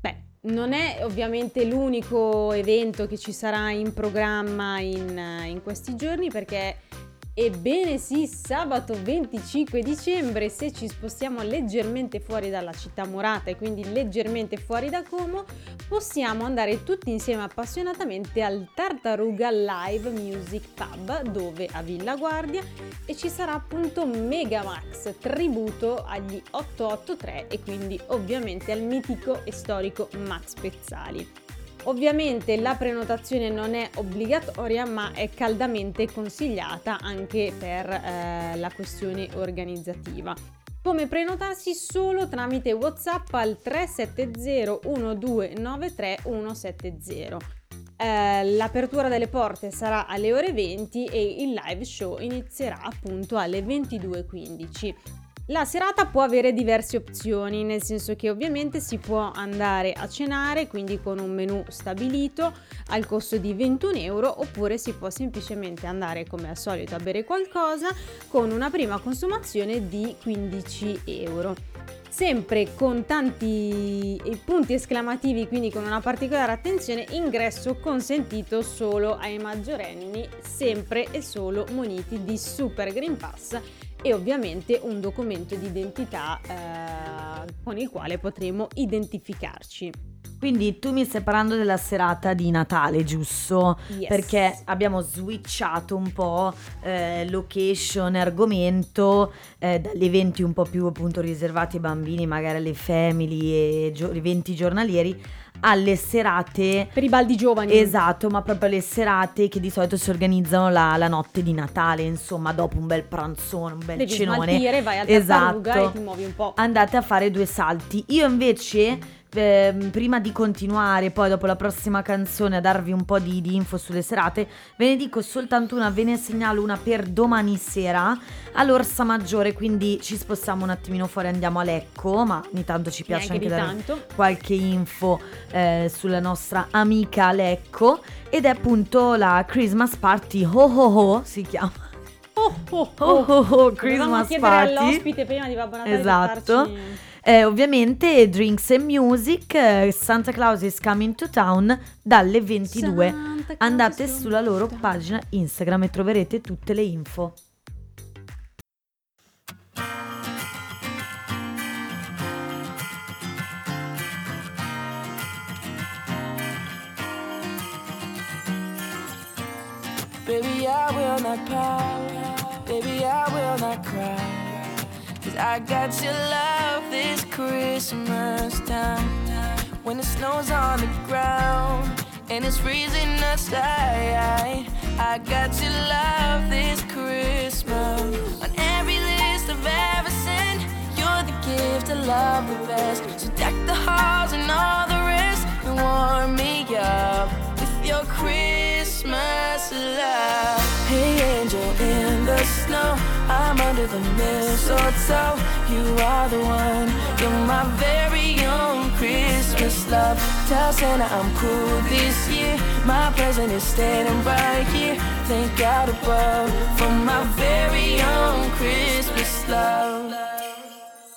Beh, 0.00 0.16
non 0.42 0.72
è 0.72 1.00
ovviamente 1.02 1.64
l'unico 1.64 2.52
evento 2.52 3.06
che 3.06 3.18
ci 3.18 3.32
sarà 3.32 3.70
in 3.70 3.92
programma 3.92 4.78
in, 4.78 5.20
in 5.46 5.62
questi 5.62 5.96
giorni 5.96 6.30
perché 6.30 6.76
Ebbene 7.36 7.98
sì, 7.98 8.28
sabato 8.28 8.94
25 8.96 9.82
dicembre, 9.82 10.48
se 10.48 10.70
ci 10.70 10.86
spostiamo 10.86 11.42
leggermente 11.42 12.20
fuori 12.20 12.48
dalla 12.48 12.72
città 12.72 13.04
murata 13.06 13.50
e 13.50 13.56
quindi 13.56 13.92
leggermente 13.92 14.56
fuori 14.56 14.88
da 14.88 15.02
Como, 15.02 15.44
possiamo 15.88 16.44
andare 16.44 16.84
tutti 16.84 17.10
insieme 17.10 17.42
appassionatamente 17.42 18.40
al 18.40 18.68
Tartaruga 18.72 19.50
Live 19.50 20.10
Music 20.10 20.62
Pub, 20.74 21.22
dove 21.22 21.68
a 21.72 21.82
Villa 21.82 22.14
Guardia, 22.14 22.62
e 23.04 23.16
ci 23.16 23.28
sarà 23.28 23.54
appunto 23.54 24.06
Megamax, 24.06 25.18
tributo 25.18 26.04
agli 26.04 26.40
883 26.52 27.48
e 27.48 27.60
quindi 27.60 28.00
ovviamente 28.06 28.70
al 28.70 28.82
mitico 28.82 29.44
e 29.44 29.50
storico 29.50 30.08
Max 30.18 30.54
Pezzali. 30.54 31.43
Ovviamente 31.84 32.56
la 32.56 32.74
prenotazione 32.76 33.50
non 33.50 33.74
è 33.74 33.90
obbligatoria 33.96 34.86
ma 34.86 35.12
è 35.12 35.28
caldamente 35.28 36.10
consigliata 36.10 36.98
anche 37.00 37.52
per 37.58 37.88
eh, 37.90 38.56
la 38.56 38.70
questione 38.74 39.28
organizzativa. 39.34 40.34
Come 40.82 41.06
prenotarsi 41.06 41.74
solo 41.74 42.28
tramite 42.28 42.72
WhatsApp 42.72 43.32
al 43.32 43.58
370 43.60 44.80
1293 44.88 46.18
170. 46.22 47.38
Eh, 47.96 48.44
l'apertura 48.56 49.08
delle 49.08 49.28
porte 49.28 49.70
sarà 49.70 50.06
alle 50.06 50.32
ore 50.32 50.52
20 50.52 51.04
e 51.04 51.42
il 51.42 51.52
live 51.52 51.84
show 51.84 52.18
inizierà 52.18 52.80
appunto 52.82 53.36
alle 53.36 53.60
22.15. 53.60 54.94
La 55.48 55.66
serata 55.66 56.06
può 56.06 56.22
avere 56.22 56.54
diverse 56.54 56.96
opzioni, 56.96 57.64
nel 57.64 57.82
senso 57.82 58.16
che 58.16 58.30
ovviamente 58.30 58.80
si 58.80 58.96
può 58.96 59.30
andare 59.30 59.92
a 59.92 60.08
cenare, 60.08 60.68
quindi 60.68 60.98
con 61.02 61.18
un 61.18 61.34
menù 61.34 61.62
stabilito 61.68 62.50
al 62.88 63.04
costo 63.04 63.36
di 63.36 63.52
21 63.52 63.98
euro, 63.98 64.40
oppure 64.40 64.78
si 64.78 64.94
può 64.94 65.10
semplicemente 65.10 65.86
andare 65.86 66.24
come 66.26 66.48
al 66.48 66.56
solito 66.56 66.94
a 66.94 66.98
bere 66.98 67.24
qualcosa 67.24 67.88
con 68.28 68.52
una 68.52 68.70
prima 68.70 68.98
consumazione 68.98 69.86
di 69.86 70.16
15 70.22 71.02
euro. 71.04 71.54
Sempre 72.08 72.74
con 72.74 73.04
tanti 73.04 74.18
punti 74.46 74.72
esclamativi, 74.72 75.46
quindi 75.46 75.70
con 75.70 75.84
una 75.84 76.00
particolare 76.00 76.52
attenzione, 76.52 77.04
ingresso 77.10 77.76
consentito 77.76 78.62
solo 78.62 79.16
ai 79.16 79.36
maggiorenni, 79.36 80.26
sempre 80.40 81.08
e 81.10 81.20
solo 81.20 81.66
muniti 81.72 82.24
di 82.24 82.38
Super 82.38 82.94
Green 82.94 83.18
Pass 83.18 83.60
e 84.04 84.12
ovviamente 84.12 84.78
un 84.82 85.00
documento 85.00 85.54
di 85.54 85.64
identità 85.64 86.38
eh, 86.46 87.52
con 87.64 87.78
il 87.78 87.88
quale 87.88 88.18
potremo 88.18 88.68
identificarci. 88.74 89.90
Quindi 90.38 90.78
tu 90.78 90.92
mi 90.92 91.06
stai 91.06 91.22
parlando 91.22 91.56
della 91.56 91.78
serata 91.78 92.34
di 92.34 92.50
Natale, 92.50 93.02
giusto? 93.02 93.78
Yes. 93.96 94.08
Perché 94.08 94.60
abbiamo 94.64 95.00
switchato 95.00 95.96
un 95.96 96.12
po' 96.12 96.52
eh, 96.82 97.26
location 97.30 98.14
argomento 98.14 99.32
eh, 99.58 99.80
dagli 99.80 100.04
eventi 100.04 100.42
un 100.42 100.52
po' 100.52 100.64
più 100.64 100.84
appunto 100.84 101.22
riservati 101.22 101.76
ai 101.76 101.82
bambini, 101.82 102.26
magari 102.26 102.58
alle 102.58 102.74
family 102.74 103.52
e 103.52 103.92
gio- 103.94 104.12
eventi 104.12 104.54
giornalieri, 104.54 105.18
alle 105.66 105.96
serate 105.96 106.88
Per 106.92 107.02
i 107.02 107.08
baldi 107.08 107.36
giovani. 107.36 107.72
Esatto, 107.78 108.28
ma 108.28 108.42
proprio 108.42 108.68
le 108.68 108.80
serate 108.80 109.48
che 109.48 109.60
di 109.60 109.70
solito 109.70 109.96
si 109.96 110.10
organizzano 110.10 110.68
la, 110.68 110.96
la 110.96 111.08
notte 111.08 111.42
di 111.42 111.52
Natale, 111.52 112.02
insomma, 112.02 112.52
dopo 112.52 112.76
un 112.76 112.86
bel 112.86 113.02
pranzone, 113.02 113.72
un 113.74 113.82
bel 113.84 113.96
Devi 113.96 114.10
cenone. 114.10 114.44
smaltire, 114.44 114.82
vai 114.82 114.98
al 114.98 115.06
Esatto. 115.08 115.70
e 115.70 115.92
ti 115.92 115.98
muovi 116.00 116.24
un 116.24 116.34
po'. 116.34 116.52
Andate 116.56 116.96
a 116.96 117.02
fare 117.02 117.30
due 117.30 117.46
salti. 117.46 118.04
Io 118.08 118.26
invece, 118.26 118.98
ehm, 119.36 119.90
prima 119.90 120.20
di 120.20 120.32
continuare, 120.32 121.10
poi 121.10 121.28
dopo 121.28 121.46
la 121.46 121.56
prossima 121.56 122.02
canzone, 122.02 122.56
a 122.56 122.60
darvi 122.60 122.92
un 122.92 123.04
po' 123.04 123.18
di, 123.18 123.40
di 123.40 123.54
info 123.54 123.76
sulle 123.76 124.02
serate, 124.02 124.46
ve 124.76 124.86
ne 124.88 124.96
dico 124.96 125.22
soltanto 125.22 125.74
una, 125.76 125.90
ve 125.90 126.04
ne 126.04 126.16
segnalo 126.16 126.62
una 126.62 126.76
per 126.76 127.06
domani 127.06 127.56
sera 127.56 128.18
all'Orsa 128.52 129.04
Maggiore, 129.04 129.52
quindi 129.52 129.98
ci 130.00 130.16
spostiamo 130.16 130.64
un 130.64 130.70
attimino 130.70 131.06
fuori, 131.06 131.28
andiamo 131.28 131.58
a 131.60 131.64
Lecco, 131.64 132.24
ma 132.24 132.42
ogni 132.52 132.64
tanto 132.64 132.90
ci 132.90 133.04
piace 133.04 133.28
Neanche 133.28 133.46
anche 133.46 133.56
dare 133.56 133.84
tanto. 133.84 134.06
qualche 134.14 134.54
info 134.54 135.20
eh, 135.50 135.90
sulla 135.94 136.20
nostra 136.20 136.68
amica 136.70 137.32
Lecco 137.32 138.00
ed 138.30 138.44
è 138.44 138.48
appunto 138.48 139.14
la 139.14 139.44
Christmas 139.46 139.96
Party 139.96 140.44
Ho 140.44 140.50
Ho 140.62 140.94
Ho 141.16 141.22
si 141.24 141.42
chiama 141.42 141.72
Oh, 142.36 142.54
oh, 142.70 142.92
Ho 142.98 143.06
Ho 143.06 143.24
Dovevamo 143.24 143.70
Christmas 143.72 144.26
chiedere 144.26 144.50
Party 144.50 144.76
all'ospite 144.76 145.24
prima 145.24 145.46
di 145.46 145.54
Babbo 145.54 145.76
Natale 145.76 145.98
Esatto. 145.98 146.70
Eh, 147.26 147.42
ovviamente 147.46 148.28
Drinks 148.28 148.70
and 148.72 148.84
Music 148.84 149.54
eh, 149.54 149.90
Santa 149.92 150.30
Claus 150.30 150.60
is 150.60 150.78
coming 150.78 151.14
to 151.14 151.26
town 151.30 151.74
dalle 152.02 152.44
22 152.44 152.68
Santa 152.68 153.44
Claus 153.46 153.56
andate 153.60 154.06
sulla 154.06 154.42
loro 154.42 154.66
pagina 154.78 155.18
Instagram 155.30 155.84
e 155.84 155.88
troverete 155.88 156.42
tutte 156.42 156.74
le 156.74 156.82
info 156.82 157.32
Baby, 170.26 170.66
I 170.66 170.90
will 170.94 171.22
not 171.22 171.46
pout. 171.46 172.66
Baby, 172.66 173.04
I 173.04 173.24
will 173.32 173.58
not 173.58 173.84
cry. 173.84 174.43
Cause 175.34 175.42
I 175.42 175.58
got 175.58 176.02
your 176.02 176.12
love 176.12 176.90
this 176.92 177.24
Christmas 177.24 178.60
time. 178.60 179.08
When 179.82 179.98
it 179.98 180.04
snows 180.04 180.50
on 180.52 180.78
the 180.78 180.86
ground 181.06 182.06
and 182.30 182.44
it's 182.44 182.58
freezing 182.58 183.18
outside. 183.18 184.66
I 184.96 185.18
got 185.18 185.60
your 185.60 185.72
love 185.72 186.50
this 186.50 186.82
Christmas. 186.82 188.42
On 188.42 188.50
every 188.56 189.00
list 189.00 189.50
I've 189.50 189.66
ever 189.98 190.10
sent, 190.10 190.62
you're 190.96 191.22
the 191.26 191.36
gift 191.44 191.90
I 191.90 191.94
love 191.94 192.46
the 192.48 192.66
best. 192.68 193.20
So 193.20 193.28
deck 193.30 193.54
the 193.66 193.74
halls 193.74 194.32
and 194.32 194.48
all 194.48 194.86
the 194.86 194.93
the 203.86 204.00
mistletoe. 204.18 205.36
You 205.68 205.84
are 206.02 206.28
the 206.28 206.40
one, 206.40 206.88
you're 207.20 207.46
my 207.46 207.64
very 207.76 208.44
own 208.44 208.90
Christmas 208.92 209.90
love. 209.90 210.18
Tell 210.48 210.72
Santa 210.72 211.04
I'm 211.04 211.34
cool 211.36 211.80
this 211.88 212.28
year. 212.28 212.56
My 212.84 213.12
present 213.16 213.52
is 213.52 213.62
standing 213.62 214.24
right 214.24 214.66
here. 214.68 214.96
Thank 215.24 215.56
God 215.58 215.88
above 215.88 216.50
for 216.78 216.90
my 216.90 217.24
very 217.36 218.00
own 218.00 218.50
Christmas 218.52 219.48
love. 219.48 220.12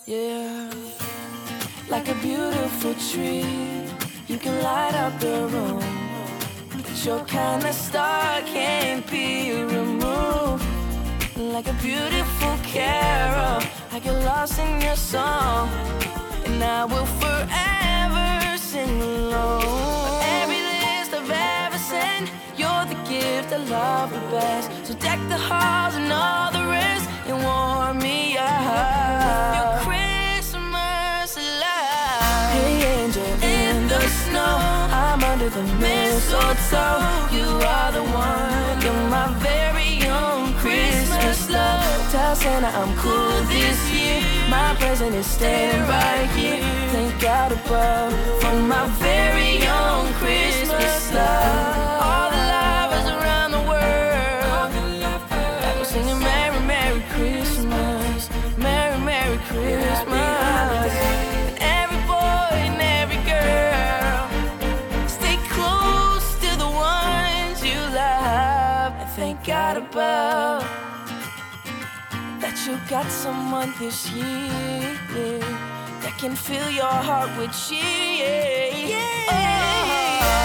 Yeah, 0.06 0.70
like 1.90 2.08
a 2.08 2.16
beautiful 2.16 2.94
tree, 3.12 3.46
you 4.28 4.38
can 4.38 4.62
light 4.64 4.96
up 4.96 5.20
the 5.20 5.48
room. 5.48 5.84
But 6.72 7.06
your 7.06 7.26
kind 7.26 7.66
of 7.66 7.74
star 7.74 8.42
can't 8.42 9.06
be 9.12 9.52
removed. 9.52 9.97
Like 11.58 11.70
a 11.70 11.82
beautiful 11.82 12.56
carol, 12.62 13.64
I 13.92 14.00
get 14.00 14.14
lost 14.24 14.60
in 14.60 14.80
your 14.80 14.96
song, 14.96 15.68
and 16.46 16.64
I 16.64 16.86
will 16.86 17.08
forever 17.18 18.58
sing 18.60 19.02
along. 19.02 19.64
Every 20.38 20.62
list 20.62 21.16
I've 21.16 21.32
ever 21.66 21.80
sent, 21.80 22.30
you're 22.60 22.86
the 22.86 23.00
gift 23.10 23.52
I 23.52 23.58
love 23.74 24.12
the 24.14 24.20
best. 24.30 24.70
So 24.86 24.94
deck 25.00 25.18
the 25.30 25.38
halls 25.50 25.96
and 25.96 26.14
all 26.14 26.52
the 26.52 26.64
rest, 26.70 27.10
and 27.26 27.42
warm 27.42 27.98
me 27.98 28.38
up. 28.38 29.56
Your 29.58 29.82
Christmas 29.88 31.38
love. 31.64 32.52
Hey, 32.54 33.02
angel 33.02 33.26
in 33.42 33.88
the 33.88 34.02
snow, 34.22 34.60
I'm 34.94 35.24
under 35.24 35.50
the 35.50 35.64
mistletoe. 35.82 37.02
You 37.34 37.47
Santa 42.38 42.68
I'm 42.68 42.96
cool 42.98 43.42
this 43.46 43.92
year. 43.92 44.22
My 44.48 44.76
present 44.76 45.16
is 45.16 45.26
staying 45.26 45.82
right 45.90 46.30
here. 46.36 46.62
Thank 46.92 47.20
God 47.20 47.52
above 47.52 48.14
for 48.42 48.56
my 48.62 48.88
very 49.00 49.66
own 49.68 50.14
Christmas 50.14 51.14
love. 51.14 52.07
You 72.68 72.78
got 72.90 73.10
someone 73.10 73.74
this 73.80 74.12
year 74.12 75.00
that 76.04 76.14
can 76.18 76.36
fill 76.36 76.70
your 76.70 76.84
heart 77.08 77.30
with 77.38 77.52
cheer. 77.56 78.72
Oh. 79.30 79.40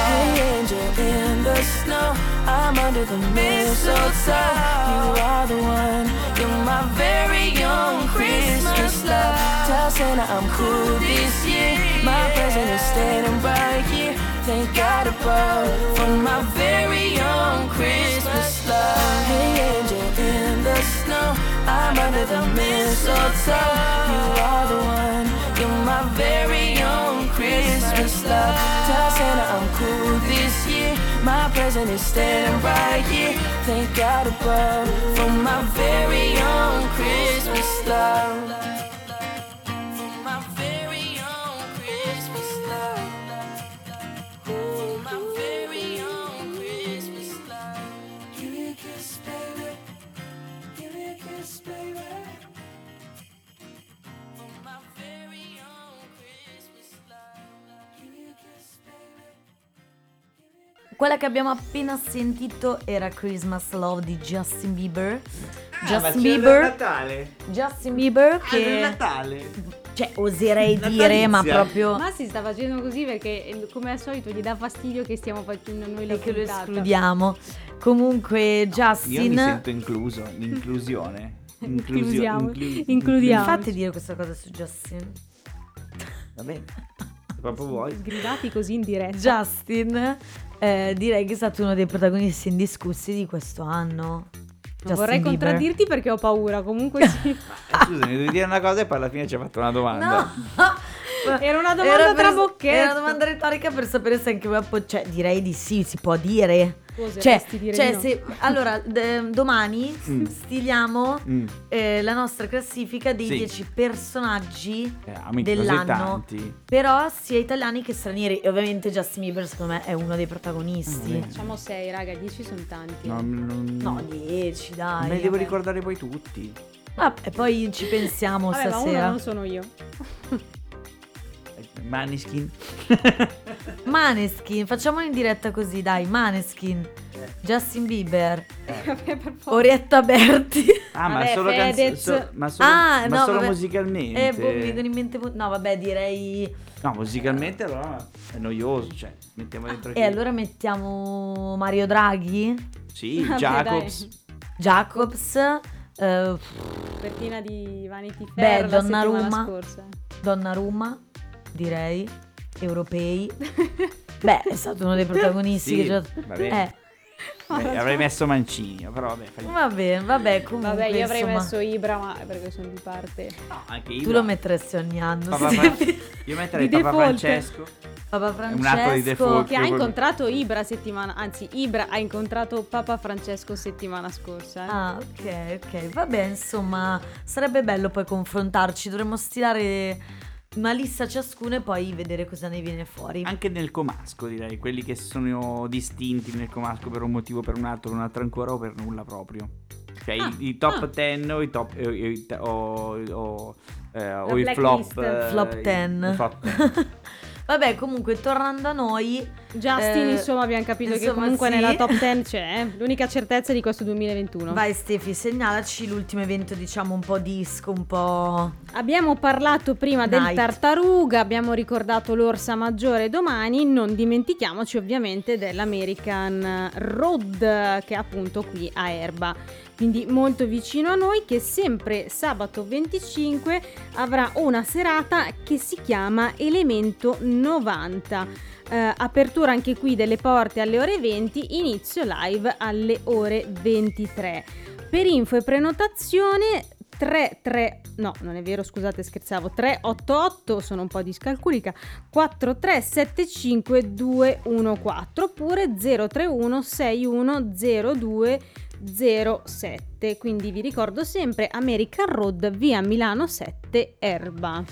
Hey, 0.07 0.39
angel 0.55 0.79
in 1.03 1.43
the 1.43 1.57
snow, 1.83 2.15
I'm 2.47 2.79
under 2.79 3.05
the 3.05 3.19
mistletoe. 3.35 4.55
You 4.93 5.03
are 5.19 5.47
the 5.49 5.61
one, 5.67 6.07
you're 6.39 6.63
my 6.63 6.87
very 6.95 7.59
own 7.65 8.07
Christmas 8.07 9.05
love. 9.05 9.67
Tell 9.67 9.91
Santa 9.91 10.23
I'm 10.23 10.49
cool 10.51 10.99
this 11.01 11.45
year. 11.45 11.77
My 12.05 12.31
present 12.35 12.71
is 12.71 12.81
standing 12.93 13.43
right 13.43 13.85
here. 13.87 14.15
Thank 14.47 14.73
God 14.77 15.09
above 15.09 15.97
for 15.97 16.07
my 16.19 16.43
very 16.55 17.19
own 17.19 17.69
Christmas 17.69 18.69
love. 18.69 19.27
Hey, 19.27 19.59
angel 19.59 19.92
in 19.92 19.92
the 19.92 19.92
snow, 19.92 19.92
I'm 21.67 21.99
under 21.99 22.25
the 22.25 22.43
mistletoe. 22.55 23.73
You 24.13 24.25
are 24.49 24.67
the 24.73 24.81
one, 25.03 25.27
you're 25.59 25.85
my 25.85 26.03
very 26.15 26.83
own 26.83 27.29
Christmas 27.29 28.25
love. 28.25 28.57
Tell 28.87 29.11
Santa 29.11 29.45
I'm 29.55 29.69
cool 29.75 30.19
this 30.29 30.67
year. 30.67 30.97
My 31.23 31.51
present 31.55 31.91
is 31.91 32.05
standing 32.05 32.61
right 32.63 33.05
here. 33.07 33.35
Thank 33.65 33.95
God 33.97 34.27
above 34.27 34.89
for 35.17 35.31
my 35.31 35.63
very 35.75 36.37
own 36.39 36.89
Christmas 36.97 37.87
love. 37.87 38.72
Quella 61.03 61.17
che 61.17 61.27
abbiamo 61.27 61.51
appena 61.51 61.97
sentito 61.99 62.79
era 62.85 63.09
Christmas 63.09 63.73
Love 63.73 64.05
di 64.05 64.17
Justin 64.19 64.73
Bieber. 64.73 65.21
Ah, 65.81 65.85
Justin 65.85 66.23
Bieber, 66.23 66.61
Natale. 66.61 67.35
Justin 67.51 67.95
Bieber 67.97 68.35
Ah, 68.35 68.39
che 68.39 68.81
Natale. 68.81 69.51
cioè 69.95 70.13
oserei 70.15 70.79
dire, 70.79 71.27
ma 71.27 71.43
proprio 71.43 71.99
Ma 71.99 72.13
si 72.13 72.27
sta 72.27 72.41
facendo 72.41 72.81
così 72.81 73.05
perché 73.05 73.67
come 73.73 73.91
al 73.91 73.99
solito 73.99 74.31
gli 74.31 74.41
dà 74.41 74.55
fastidio 74.55 75.03
che 75.03 75.17
stiamo 75.17 75.43
facendo 75.43 75.89
noi 75.89 76.07
la 76.07 76.15
e 76.15 76.19
che 76.21 76.31
lo 76.31 76.41
escludiamo. 76.41 77.37
Comunque 77.81 78.61
Io 78.61 78.67
Justin 78.67 79.31
mi 79.31 79.37
sento 79.39 79.71
incluso, 79.71 80.23
l'inclusione. 80.39 81.39
Inclusiamo, 81.59 82.53
inclu- 82.53 82.89
includiamo. 82.89 83.45
Fate 83.45 83.73
dire 83.73 83.91
questa 83.91 84.15
cosa 84.15 84.35
su 84.35 84.51
Justin. 84.51 85.13
Va 86.37 86.45
bene. 86.45 86.92
Se 87.43 87.49
proprio 87.51 87.67
vuoi. 87.67 87.91
Sgridati 87.97 88.51
così 88.51 88.75
in 88.75 88.83
diretta. 88.83 89.17
Justin 89.17 90.17
eh, 90.61 90.95
direi 90.97 91.25
che 91.25 91.33
è 91.33 91.37
stato 91.37 91.63
uno 91.63 91.75
dei 91.75 91.87
protagonisti 91.87 92.49
indiscussi 92.49 93.13
di 93.13 93.27
questo 93.27 93.65
anno. 93.65 94.29
Justin 94.79 94.95
vorrei 94.95 95.19
Bieber. 95.21 95.39
contraddirti 95.39 95.85
perché 95.87 96.11
ho 96.11 96.17
paura, 96.17 96.63
comunque 96.63 97.07
sì. 97.09 97.31
Eh, 97.73 97.85
Scusa, 97.85 98.07
mi 98.07 98.17
devi 98.17 98.31
dire 98.31 98.45
una 98.45 98.61
cosa 98.61 98.83
e 98.83 98.87
poi 98.87 98.97
alla 98.99 99.09
fine 99.09 99.27
ci 99.27 99.35
hai 99.35 99.41
fatto 99.41 99.59
una 99.59 99.73
domanda. 99.73 100.31
No, 100.57 100.63
Era 101.41 101.59
una 101.59 101.75
domanda 101.75 101.95
Era 101.95 102.13
per- 102.13 102.23
trabocchetto. 102.25 102.75
Era 102.75 102.91
una 102.91 103.01
domanda 103.01 103.25
retorica 103.25 103.71
per 103.71 103.87
sapere 103.87 104.19
se 104.19 104.31
anche 104.31 104.49
voi 104.49 104.57
appo- 104.59 104.85
Cioè, 104.85 105.05
direi 105.09 105.43
di 105.43 105.53
sì, 105.53 105.83
si 105.83 105.97
può 106.01 106.17
dire. 106.17 106.79
Cioè, 107.19 107.43
dire 107.49 107.73
cioè 107.75 107.93
no. 107.95 108.01
se, 108.01 108.23
allora, 108.41 108.79
d- 108.79 109.31
domani 109.31 109.99
Mm. 110.11 110.25
stiliamo 110.27 111.19
Mm. 111.27 111.47
eh, 111.71 112.03
la 112.03 112.13
nostra 112.13 112.47
classifica 112.49 113.15
dei 113.15 113.29
Sì. 113.29 113.37
10 113.39 113.65
personaggi 113.75 114.95
Eh, 115.07 115.13
amici, 115.25 115.43
dell'anno. 115.43 116.23
Però 116.67 117.09
sia 117.09 117.39
italiani 117.39 117.81
che 117.83 117.95
stranieri. 117.95 118.41
E 118.41 118.49
ovviamente 118.51 118.91
Justin 118.91 119.23
Bieber, 119.23 119.47
secondo 119.49 119.73
me, 119.73 119.85
è 119.87 119.95
uno 119.95 120.17
dei 120.17 120.27
protagonisti. 120.27 121.13
Mm, 121.13 121.23
Facciamo 121.23 121.57
6, 121.57 121.91
raga, 121.91 122.15
10 122.15 122.43
sono 122.45 122.61
tanti. 122.69 123.09
No, 123.09 123.23
non, 123.23 123.79
No, 123.81 124.03
10, 124.07 124.75
dai. 124.75 125.09
me 125.09 125.15
li 125.17 125.23
devo 125.23 125.37
ricordare 125.37 125.81
poi 125.81 125.97
tutti. 125.97 126.53
Ah, 126.97 127.15
e 127.23 127.31
poi 127.31 127.71
ci 127.73 127.87
pensiamo 127.87 128.51
Vabbè, 128.51 128.65
ma 128.69 128.77
uno 128.77 128.81
stasera. 128.81 129.09
non 129.09 129.19
sono 129.19 129.45
io. 129.45 129.63
Maniskin. 131.89 132.51
Maneskin, 133.85 134.67
facciamolo 134.67 135.05
in 135.05 135.13
diretta 135.13 135.51
così, 135.51 135.83
dai. 135.83 136.07
Maneskin. 136.07 136.89
Justin 137.41 137.87
Bieber. 137.87 138.45
Favore. 138.65 139.35
Orietta 139.45 140.03
Berti. 140.03 140.67
Ah, 140.93 141.09
ma 141.09 141.19
Vabbè, 141.21 141.33
solo, 141.35 141.51
canz- 141.53 141.93
so- 141.95 142.29
ma 142.33 142.49
solo, 142.49 142.69
Ah, 142.69 143.07
ma 143.09 143.19
no, 143.19 143.25
solo 143.25 143.41
musicalmente. 143.43 144.29
Eh, 144.29 144.33
boh, 144.33 144.49
mi 144.53 144.61
vengono 144.61 144.87
in 144.87 144.93
mente. 144.93 145.19
mo- 145.19 145.31
No, 145.35 145.49
vabbè, 145.49 145.79
direi. 145.79 146.55
No, 146.83 146.93
musicalmente 146.97 147.65
allora 147.65 147.97
è 148.35 148.39
noioso. 148.39 148.93
Cioè, 148.95 149.13
mettiamo 149.35 149.67
dentro 149.67 149.91
E 149.91 149.95
chi? 149.95 150.03
allora 150.03 150.31
mettiamo 150.33 151.57
Mario 151.57 151.87
Draghi, 151.87 152.55
Sì, 152.93 153.23
Vabbè, 153.27 153.39
Jacobs. 153.39 154.09
Jacobs, 154.59 155.37
eh, 155.37 156.37
Copertina 156.93 157.41
di 157.41 157.87
Vanity 157.89 158.25
Beh, 158.35 158.43
Fair 158.43 158.69
la 158.71 158.81
Donnarumma. 158.81 159.21
settimana 159.21 159.45
scorsa. 159.47 159.85
Donnarumma, 160.23 160.99
direi. 161.53 162.09
Europei. 162.61 163.31
Beh, 164.23 164.43
è 164.43 164.55
stato 164.55 164.85
uno 164.85 164.95
dei 164.95 165.05
protagonisti 165.07 165.71
Sì, 165.71 165.77
che 165.77 165.85
già... 165.87 166.03
va 166.27 166.37
bene. 166.37 166.65
Eh, 166.65 166.81
Eh, 167.55 167.77
avrei 167.77 167.97
messo 167.97 168.27
Mancini, 168.27 168.89
però 168.93 169.09
vabbè, 169.09 169.25
fai 169.33 169.45
vabbè, 169.45 170.01
vabbè, 170.03 170.43
comunque 170.43 170.71
Vabbè, 170.71 170.87
io 170.87 171.05
avrei 171.05 171.21
insomma, 171.21 171.39
messo 171.41 171.59
Ibra, 171.61 171.97
ma 171.99 172.17
perché 172.27 172.51
sono 172.51 172.69
di 172.69 172.81
parte. 172.81 173.29
No, 173.49 173.63
anche 173.67 173.89
Tu 173.89 173.93
Ibra. 174.01 174.13
lo 174.13 174.23
metteresti 174.23 174.77
ogni 174.77 175.01
anno. 175.01 175.29
Papà 175.29 175.49
sì. 175.51 175.57
Fran- 175.57 175.95
Io 176.27 176.37
metterei 176.37 176.69
Di 176.69 176.77
Papa 176.81 176.91
default. 176.91 177.19
Francesco. 177.19 177.65
Papa 178.09 178.27
È 178.27 178.31
un 178.31 178.37
atto 178.37 178.51
di 178.55 178.57
Francesco. 178.63 179.03
default. 179.03 179.49
Che 179.49 179.57
ha 179.57 179.67
incontrato 179.67 180.27
Ibra 180.29 180.63
settimana, 180.65 181.15
anzi 181.15 181.49
Ibra 181.53 181.87
ha 181.91 181.99
incontrato 181.99 182.63
Papa 182.65 182.97
Francesco 182.97 183.55
settimana 183.57 184.11
scorsa. 184.11 184.65
eh. 184.65 184.69
Ah, 184.71 184.99
ok, 184.99 185.61
ok. 185.65 185.89
Vabbè, 185.93 186.23
insomma, 186.25 187.01
sarebbe 187.25 187.63
bello 187.63 187.89
poi 187.91 188.05
confrontarci. 188.05 188.89
Dovremmo 188.89 189.17
stilare 189.17 189.99
una 190.55 190.73
lista 190.73 191.07
ciascuno 191.09 191.55
e 191.57 191.61
poi 191.61 191.93
vedere 191.93 192.27
cosa 192.27 192.49
ne 192.49 192.61
viene 192.61 192.85
fuori. 192.85 193.23
Anche 193.25 193.49
nel 193.49 193.71
comasco, 193.71 194.27
direi. 194.27 194.59
Quelli 194.59 194.83
che 194.83 194.95
sono 194.95 195.67
distinti 195.69 196.37
nel 196.37 196.49
comasco 196.49 196.91
per 196.91 197.03
un 197.03 197.11
motivo, 197.11 197.41
per 197.41 197.57
un 197.57 197.65
altro, 197.65 197.93
un 197.93 198.01
altro 198.01 198.23
ancora 198.23 198.53
o 198.53 198.59
per 198.59 198.75
nulla 198.77 199.05
proprio. 199.05 199.49
Cioè 200.05 200.17
Ah, 200.19 200.33
i, 200.39 200.49
i 200.49 200.59
top 200.59 200.83
ah. 200.83 200.87
10 200.87 201.31
o 201.31 201.43
i 201.43 201.51
top 201.51 201.73
eh, 201.77 202.37
o, 202.39 202.97
o, 203.13 203.55
eh, 203.93 204.15
o 204.15 204.37
i 204.39 204.45
flop 204.55 204.99
eh, 204.99 205.29
Flop 205.31 205.53
i- 205.55 205.61
10. 205.63 206.07
i 206.11 206.15
flop 206.15 206.39
10. 206.43 206.89
Vabbè, 207.53 207.75
comunque, 207.75 208.19
tornando 208.19 208.69
a 208.69 208.73
noi, 208.73 209.29
Justin, 209.53 210.09
Eh, 210.09 210.13
insomma, 210.13 210.41
abbiamo 210.45 210.65
capito 210.65 210.93
che 210.93 211.01
insomma, 211.01 211.21
comunque 211.21 211.49
sì. 211.49 211.55
nella 211.55 211.75
top 211.75 211.91
10 211.99 212.23
c'è. 212.23 212.39
eh. 212.39 212.73
L'unica 212.79 213.07
certezza 213.07 213.53
di 213.53 213.61
questo 213.61 213.85
2021. 213.85 214.55
vai 214.55 214.73
Stefi, 214.73 215.13
segnalaci 215.13 215.87
l'ultimo 215.87 216.23
evento, 216.23 216.55
diciamo, 216.55 216.95
un 216.95 217.01
po' 217.01 217.19
disco, 217.19 217.71
un 217.73 217.87
po'... 217.87 218.53
Abbiamo 218.73 219.17
parlato 219.17 219.75
prima 219.75 220.07
del 220.07 220.23
Night. 220.23 220.35
Tartaruga, 220.35 221.21
abbiamo 221.21 221.53
ricordato 221.53 222.15
l'Orsa 222.15 222.55
Maggiore 222.55 223.11
domani, 223.11 223.67
non 223.67 223.95
dimentichiamoci 223.95 224.79
ovviamente 224.79 225.37
dell'American 225.37 226.71
Road 226.73 227.39
che 227.85 227.95
è 227.95 227.97
appunto 227.97 228.43
qui 228.45 228.71
a 228.73 228.89
Erba, 228.89 229.37
quindi 229.83 230.07
molto 230.07 230.47
vicino 230.47 230.91
a 230.91 230.95
noi 230.95 231.25
che 231.25 231.41
sempre 231.41 232.09
sabato 232.09 232.65
25 232.65 233.61
avrà 233.95 234.31
una 234.35 234.63
serata 234.63 235.27
che 235.43 235.59
si 235.59 235.77
chiama 235.83 236.35
Elemento 236.37 237.17
90. 237.19 238.27
Eh, 238.71 238.95
apertura 238.97 239.51
anche 239.51 239.77
qui 239.77 239.97
delle 239.97 240.19
porte 240.19 240.61
alle 240.61 240.79
ore 240.79 241.01
20, 241.01 241.59
inizio 241.59 242.05
live 242.07 242.55
alle 242.59 243.01
ore 243.05 243.45
23. 243.61 244.45
Per 244.89 245.05
info 245.05 245.35
e 245.35 245.43
prenotazione 245.43 246.65
33 246.97 247.81
no, 247.97 248.13
non 248.21 248.37
è 248.37 248.43
vero, 248.43 248.63
scusate, 248.63 249.03
scherzavo. 249.03 249.51
388 249.51 250.61
sono 250.61 250.83
un 250.83 250.89
po' 250.89 251.03
discalculica. 251.03 251.75
4375 252.09 253.95
214 253.95 255.21
oppure 255.21 255.75
031 255.75 256.63
6102 256.63 258.41
07. 258.85 260.17
Quindi 260.19 260.51
vi 260.51 260.61
ricordo 260.61 261.05
sempre 261.05 261.49
American 261.49 262.07
Road 262.07 262.51
via 262.51 262.81
Milano 262.81 263.27
7 263.27 263.97
Erba. 263.99 264.65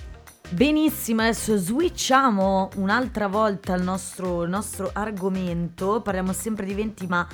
Benissimo, 0.53 1.23
adesso 1.23 1.57
switchiamo 1.57 2.71
un'altra 2.77 3.29
volta 3.29 3.73
il 3.75 3.85
nostro, 3.85 4.43
il 4.43 4.51
nostro 4.51 4.91
argomento. 4.93 6.01
Parliamo 6.01 6.33
sempre 6.33 6.67
di 6.67 6.73
eventi, 6.73 7.07
ma 7.07 7.25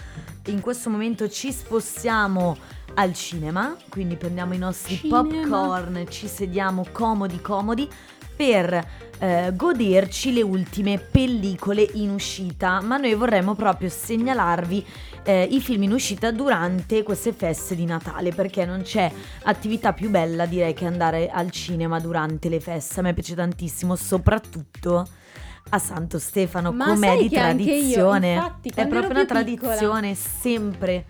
in 0.48 0.60
questo 0.60 0.90
momento 0.90 1.26
ci 1.30 1.50
spostiamo 1.50 2.58
al 2.92 3.14
cinema. 3.14 3.74
Quindi 3.88 4.16
prendiamo 4.16 4.52
i 4.52 4.58
nostri 4.58 4.96
Cinema. 4.96 5.22
popcorn, 5.22 6.06
ci 6.10 6.28
sediamo 6.28 6.84
comodi 6.92 7.40
comodi 7.40 7.88
per 8.36 8.86
eh, 9.18 9.52
goderci 9.54 10.32
le 10.32 10.42
ultime 10.42 10.98
pellicole 10.98 11.88
in 11.94 12.10
uscita. 12.10 12.80
Ma 12.82 12.96
noi 12.98 13.14
vorremmo 13.14 13.54
proprio 13.54 13.88
segnalarvi 13.88 14.84
eh, 15.24 15.48
i 15.50 15.60
film 15.60 15.84
in 15.84 15.92
uscita 15.92 16.30
durante 16.30 17.02
queste 17.02 17.32
feste 17.32 17.74
di 17.74 17.84
Natale, 17.86 18.32
perché 18.32 18.64
non 18.64 18.82
c'è 18.82 19.10
attività 19.44 19.92
più 19.92 20.10
bella 20.10 20.46
direi 20.46 20.74
che 20.74 20.84
andare 20.86 21.30
al 21.30 21.50
cinema 21.50 21.98
durante 21.98 22.48
le 22.48 22.60
feste. 22.60 23.00
A 23.00 23.02
me 23.02 23.14
piace 23.14 23.34
tantissimo, 23.34 23.96
soprattutto 23.96 25.06
a 25.70 25.78
Santo 25.80 26.18
Stefano, 26.20 26.70
Ma 26.70 26.86
com'è 26.86 27.16
di 27.26 27.36
anche 27.36 27.64
io, 27.64 27.64
tradizione. 27.74 28.34
infatti, 28.34 28.68
È 28.68 28.86
proprio 28.86 29.10
una 29.10 29.24
più 29.24 29.44
piccola- 29.44 29.74
tradizione, 29.74 30.14
sempre 30.14 31.06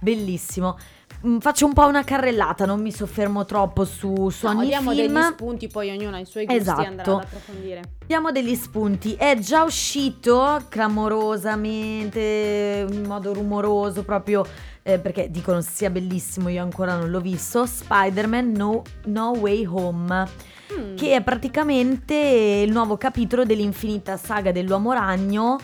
bellissimo. 0.00 0.76
Mm, 1.24 1.38
Faccio 1.38 1.66
un 1.66 1.72
po' 1.72 1.86
una 1.86 2.02
carrellata, 2.02 2.66
non 2.66 2.80
mi 2.82 2.90
soffermo 2.92 3.44
troppo 3.44 3.84
su, 3.84 4.28
su 4.30 4.46
No, 4.46 4.58
ogni 4.58 4.66
diamo 4.66 4.90
film. 4.90 5.12
degli 5.14 5.22
spunti, 5.22 5.68
poi 5.68 5.90
ognuno 5.90 6.16
ha 6.16 6.18
i 6.18 6.26
suoi 6.26 6.44
gusti 6.44 6.60
Esatto. 6.60 6.80
andrà 6.82 7.12
ad 7.12 7.20
approfondire. 7.22 7.82
Diamo 8.06 8.32
degli 8.32 8.54
spunti. 8.54 9.14
È 9.14 9.38
già 9.38 9.62
uscito 9.62 10.60
clamorosamente, 10.68 12.86
in 12.90 13.04
modo 13.06 13.32
rumoroso, 13.32 14.02
proprio 14.04 14.44
eh, 14.82 14.98
perché 14.98 15.30
dicono 15.30 15.60
sia 15.62 15.90
bellissimo, 15.90 16.48
io 16.48 16.62
ancora 16.62 16.96
non 16.96 17.10
l'ho 17.10 17.20
visto. 17.20 17.66
Spider-Man 17.66 18.52
No, 18.52 18.82
No 19.06 19.30
Way 19.38 19.64
Home, 19.66 20.54
Mm. 20.76 20.96
che 20.96 21.14
è 21.14 21.22
praticamente 21.22 22.14
il 22.66 22.72
nuovo 22.72 22.96
capitolo 22.96 23.44
dell'infinita 23.44 24.16
saga 24.16 24.50
dell'uomo 24.50 24.90
ragno. 24.92 25.56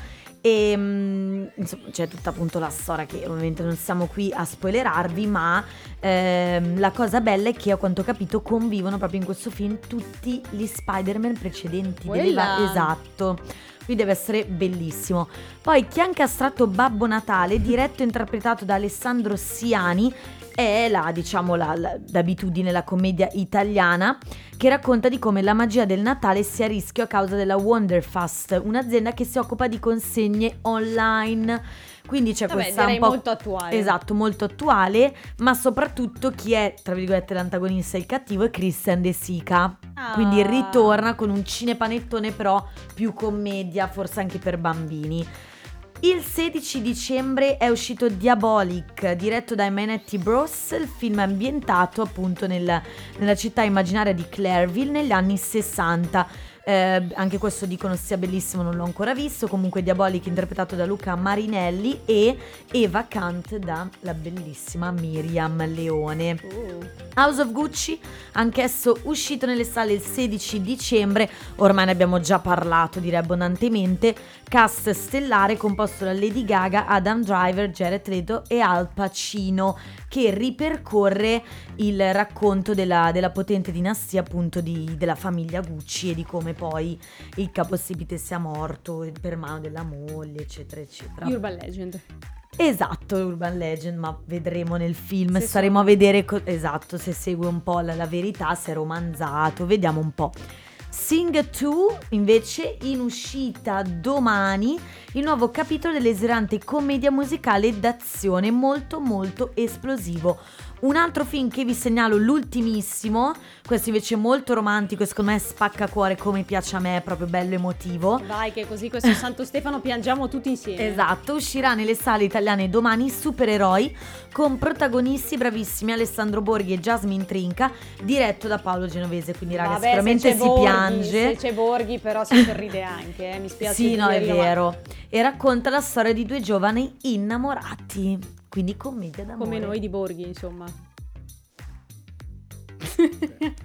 E 0.45 0.75
mm, 0.77 1.45
insomma 1.55 1.89
c'è 1.93 2.09
tutta 2.09 2.31
appunto 2.31 2.59
la 2.59 2.69
storia 2.69 3.07
che 3.07 3.25
ovviamente 3.27 3.63
non 3.63 3.77
siamo 3.77 4.07
qui 4.07 4.33
a 4.33 4.45
spoilerarvi, 4.45 5.27
ma 5.29 5.65
ehm, 6.01 6.81
la 6.81 6.91
cosa 6.91 7.21
bella 7.21 7.51
è 7.51 7.55
che 7.55 7.71
a 7.71 7.77
quanto 7.77 8.01
ho 8.01 8.05
capito 8.05 8.43
convivono 8.43 8.99
proprio 8.99 9.21
in 9.21 9.25
questo 9.25 9.51
film 9.51 9.79
tutti 9.87 10.43
gli 10.51 10.67
Spider-Man 10.67 11.39
precedenti. 11.39 12.09
va- 12.35 12.71
esatto. 12.71 13.39
Quindi 13.85 14.03
deve 14.03 14.13
essere 14.13 14.45
bellissimo. 14.45 15.29
Poi 15.61 15.87
chi 15.87 16.01
ha 16.01 16.05
incastrato 16.05 16.67
Babbo 16.67 17.07
Natale, 17.07 17.61
diretto 17.61 18.03
e 18.03 18.07
interpretato 18.07 18.65
da 18.65 18.75
Alessandro 18.75 19.37
Siani, 19.37 20.13
è 20.55 20.89
la, 20.89 21.11
diciamo, 21.13 21.55
la, 21.55 21.75
la- 21.77 21.99
l'abitudine, 22.13 22.71
la 22.71 22.85
commedia 22.85 23.29
italiana 23.33 24.19
che 24.57 24.69
racconta 24.69 25.09
di 25.09 25.19
come 25.19 25.43
la 25.43 25.55
magia 25.55 25.85
del 25.85 26.01
Natale 26.01 26.43
sia 26.43 26.67
a 26.67 26.69
rischio 26.69 27.05
a 27.05 27.07
causa 27.07 27.35
della 27.37 27.57
Wonderfast, 27.57 28.61
un'azienda 28.65 29.13
che 29.13 29.25
si 29.25 29.39
occupa 29.39 29.67
di 29.67 29.79
consegne 29.79 30.59
online. 30.63 31.91
Quindi 32.07 32.33
c'è 32.35 32.47
Vabbè, 32.47 32.63
questa 32.63 32.85
un 32.87 32.99
po' 32.99 33.09
molto 33.09 33.31
attuale. 33.31 33.79
Esatto, 33.79 34.15
molto 34.15 34.45
attuale, 34.45 35.15
ma 35.39 35.55
soprattutto 35.55 36.31
chi 36.31 36.53
è, 36.53 36.75
tra 36.83 36.95
virgolette, 36.95 37.33
l'antagonista 37.33 37.97
e 37.97 38.01
il 38.01 38.07
cattivo 38.07 38.45
è 38.45 38.51
Christian 38.51 39.01
De 39.01 39.13
Sica. 39.13 39.79
Ah. 39.95 40.13
Quindi 40.13 40.43
ritorna 40.43 41.15
con 41.15 41.31
un 41.31 41.45
cinepanettone 41.45 42.33
però 42.33 42.65
più 42.95 43.13
commedia, 43.15 43.87
forse 43.87 44.21
anche 44.21 44.39
per 44.39 44.59
bambini. 44.59 45.27
Il 46.05 46.21
16 46.21 46.83
dicembre 46.83 47.59
è 47.59 47.69
uscito 47.69 48.09
Diabolic, 48.09 49.13
diretto 49.13 49.55
dai 49.55 49.71
Manetti 49.71 50.19
Bros. 50.19 50.73
Il 50.73 50.89
film 50.89 51.21
ambientato 51.21 52.03
appunto 52.03 52.49
nel- 52.49 52.83
nella 53.19 53.37
città 53.37 53.63
immaginaria 53.63 54.13
di 54.13 54.27
Clairville 54.29 54.91
negli 54.91 55.13
anni 55.13 55.37
60. 55.37 56.27
Eh, 56.65 57.09
anche 57.15 57.39
questo 57.39 57.67
dicono 57.67 57.97
sia 57.97 58.17
bellissimo, 58.17 58.63
non 58.63 58.77
l'ho 58.77 58.85
ancora 58.85 59.15
visto. 59.15 59.49
Comunque 59.49 59.83
Diabolic 59.83 60.27
interpretato 60.27 60.77
da 60.77 60.87
Luca 60.87 61.15
Marinelli 61.17 62.01
e 62.05 62.37
Eva 62.71 63.05
Kant 63.09 63.57
da 63.57 63.89
la 64.01 64.15
bellissima 64.15 64.91
Miriam 64.93 65.67
Leone. 65.67 66.39
Uh. 66.43 67.11
House 67.15 67.43
of 67.43 67.53
Gucci, 67.53 68.01
anch'esso 68.33 68.97
uscito 69.03 69.45
nelle 69.45 69.65
sale 69.65 69.93
il 69.93 70.01
16 70.01 70.63
dicembre, 70.63 71.29
ormai 71.57 71.85
ne 71.85 71.91
abbiamo 71.91 72.21
già 72.21 72.39
parlato 72.39 73.01
direi 73.01 73.19
abbondantemente, 73.19 74.15
cast 74.45 74.91
stellare 74.91 75.59
composto 75.59 76.05
da 76.05 76.13
Lady 76.13 76.45
Gaga, 76.45 76.87
Adam 76.87 77.23
Driver, 77.23 77.69
Jared 77.69 78.07
Leto 78.07 78.45
e 78.49 78.61
Al 78.61 78.89
Pacino, 78.93 79.77
che 80.13 80.31
ripercorre 80.31 81.43
il 81.77 82.13
racconto 82.13 82.75
della, 82.75 83.13
della 83.15 83.31
potente 83.31 83.73
dinastia 83.73 84.21
appunto 84.21 84.61
di- 84.61 84.95
della 84.99 85.15
famiglia 85.15 85.63
Gucci 85.63 86.11
e 86.11 86.15
di 86.15 86.23
come 86.23 86.53
poi 86.53 86.99
il 87.37 87.51
capostipite 87.51 88.19
sia 88.19 88.37
morto 88.37 89.11
per 89.19 89.39
mano 89.39 89.61
della 89.61 89.83
moglie, 89.83 90.43
eccetera, 90.43 90.83
eccetera. 90.83 91.27
Urban 91.29 91.55
Legend. 91.55 91.99
Esatto, 92.55 93.17
Urban 93.17 93.57
Legend, 93.57 93.97
ma 93.97 94.15
vedremo 94.27 94.77
nel 94.77 94.95
film, 94.95 95.39
Se 95.39 95.47
staremo 95.47 95.79
sono- 95.79 95.81
a 95.81 95.85
vedere 95.91 96.27
co- 96.27 96.43
esatto, 96.45 96.99
se 96.99 97.13
segue 97.13 97.47
un 97.47 97.63
po' 97.63 97.81
la, 97.81 97.95
la 97.95 98.07
verità, 98.07 98.55
se 98.55 98.73
è 98.73 98.75
romanzato, 98.75 99.65
vediamo 99.65 99.99
un 100.01 100.13
po'. 100.13 100.31
Sing 100.93 101.49
2 101.49 101.99
invece 102.11 102.77
in 102.83 103.01
uscita 103.01 103.83
domani 103.83 104.79
il 105.15 105.25
nuovo 105.25 105.51
capitolo 105.51 105.95
dell'esilante 105.95 106.63
commedia 106.63 107.11
musicale 107.11 107.81
d'azione 107.81 108.51
molto 108.51 109.01
molto 109.01 109.53
esplosivo. 109.55 110.39
Un 110.83 110.97
altro 110.97 111.25
film 111.25 111.49
che 111.49 111.65
vi 111.65 111.75
segnalo, 111.75 112.17
l'ultimissimo, 112.17 113.33
questo 113.65 113.91
invece 113.91 114.15
è 114.15 114.19
molto 114.19 114.53
romantico 114.53 115.05
e 115.05 115.07
secondo 115.07 115.31
me 115.31 115.39
spacca 115.39 115.89
cuore 115.89 116.17
come 116.17 116.43
piace 116.43 116.75
a 116.75 116.81
me, 116.81 116.97
è 116.97 117.03
proprio 117.03 117.29
bello 117.29 117.55
emotivo. 117.55 118.21
Vai 118.27 118.51
che 118.51 118.67
così 118.67 118.91
questo 118.91 119.13
Santo 119.15 119.45
Stefano 119.45 119.81
piangiamo 119.81 120.27
tutti 120.27 120.49
insieme. 120.49 120.89
Esatto, 120.89 121.35
uscirà 121.35 121.75
nelle 121.75 121.95
sale 121.95 122.25
italiane 122.25 122.69
domani 122.69 123.11
Supereroi 123.11 123.97
con 124.33 124.59
protagonisti 124.59 125.37
bravissimi 125.37 125.93
Alessandro 125.93 126.43
Borghi 126.43 126.73
e 126.73 126.81
Jasmine 126.81 127.27
Trinca, 127.27 127.71
diretto 128.03 128.49
da 128.49 128.59
Paolo 128.59 128.89
Genovese, 128.89 129.37
quindi 129.37 129.55
raga 129.55 129.75
Vabbè, 129.75 129.85
sicuramente 129.85 130.33
si 130.33 130.39
Borghi, 130.39 130.61
piange. 130.63 131.29
Se 131.29 131.37
c'è 131.37 131.53
Borghi 131.55 131.99
però 132.01 132.25
si 132.25 132.43
sorride 132.43 132.83
anche, 132.83 133.31
eh, 133.31 133.39
mi 133.39 133.49
spiace 133.49 133.75
Sì, 133.75 133.95
no, 133.95 134.09
è 134.09 134.19
dirlo, 134.19 134.35
ma 134.35 134.43
vero. 134.43 134.81
E 135.09 135.23
racconta 135.23 135.71
la 135.71 135.81
storia 135.81 136.13
di 136.13 136.27
due 136.27 136.41
giovani 136.41 136.97
innamorati, 137.03 138.41
quindi 138.53 138.77
commedia 138.77 139.25
d'amore. 139.25 139.49
Come 139.49 139.59
noi 139.59 139.81
di 139.81 139.89
Borghi, 139.89 140.27
insomma. 140.27 140.67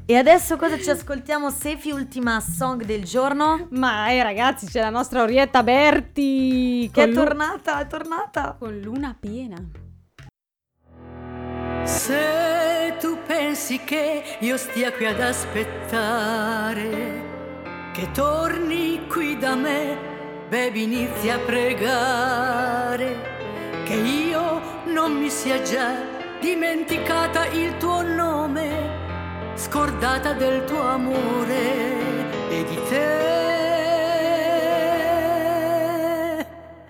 E 0.06 0.16
adesso 0.16 0.56
cosa 0.56 0.80
ci 0.80 0.90
ascoltiamo? 0.90 1.50
Sefi, 1.50 1.92
ultima 1.92 2.40
song 2.40 2.86
del 2.86 3.04
giorno? 3.04 3.68
Ma 3.72 4.10
eh 4.12 4.24
ragazzi, 4.24 4.66
c'è 4.66 4.80
la 4.80 4.90
nostra 4.90 5.24
Orietta 5.24 5.62
Berti 5.62 6.90
Che 6.90 7.04
è 7.04 7.12
tornata, 7.12 7.82
è 7.82 7.88
tornata. 7.88 8.56
con 8.58 8.80
luna 8.80 9.14
piena. 9.20 9.58
Se 11.84 12.96
tu 13.02 13.18
pensi 13.28 13.80
che 13.80 14.38
io 14.40 14.56
stia 14.56 14.94
qui 14.94 15.06
ad 15.06 15.20
aspettare, 15.20 16.80
che 17.92 18.10
torni 18.12 19.06
qui 19.10 19.38
da 19.38 19.56
me, 19.56 19.98
baby 20.50 20.84
inizia 20.84 21.36
a 21.36 21.40
pregare, 21.40 23.36
che 23.88 23.94
io 23.94 24.62
non 24.88 25.14
mi 25.14 25.30
sia 25.30 25.62
già 25.62 25.96
dimenticata 26.42 27.46
il 27.46 27.78
tuo 27.78 28.02
nome, 28.02 29.54
scordata 29.56 30.34
del 30.34 30.66
tuo 30.66 30.82
amore 30.82 32.50
e 32.50 32.66
di 32.66 32.78
te. 32.90 33.26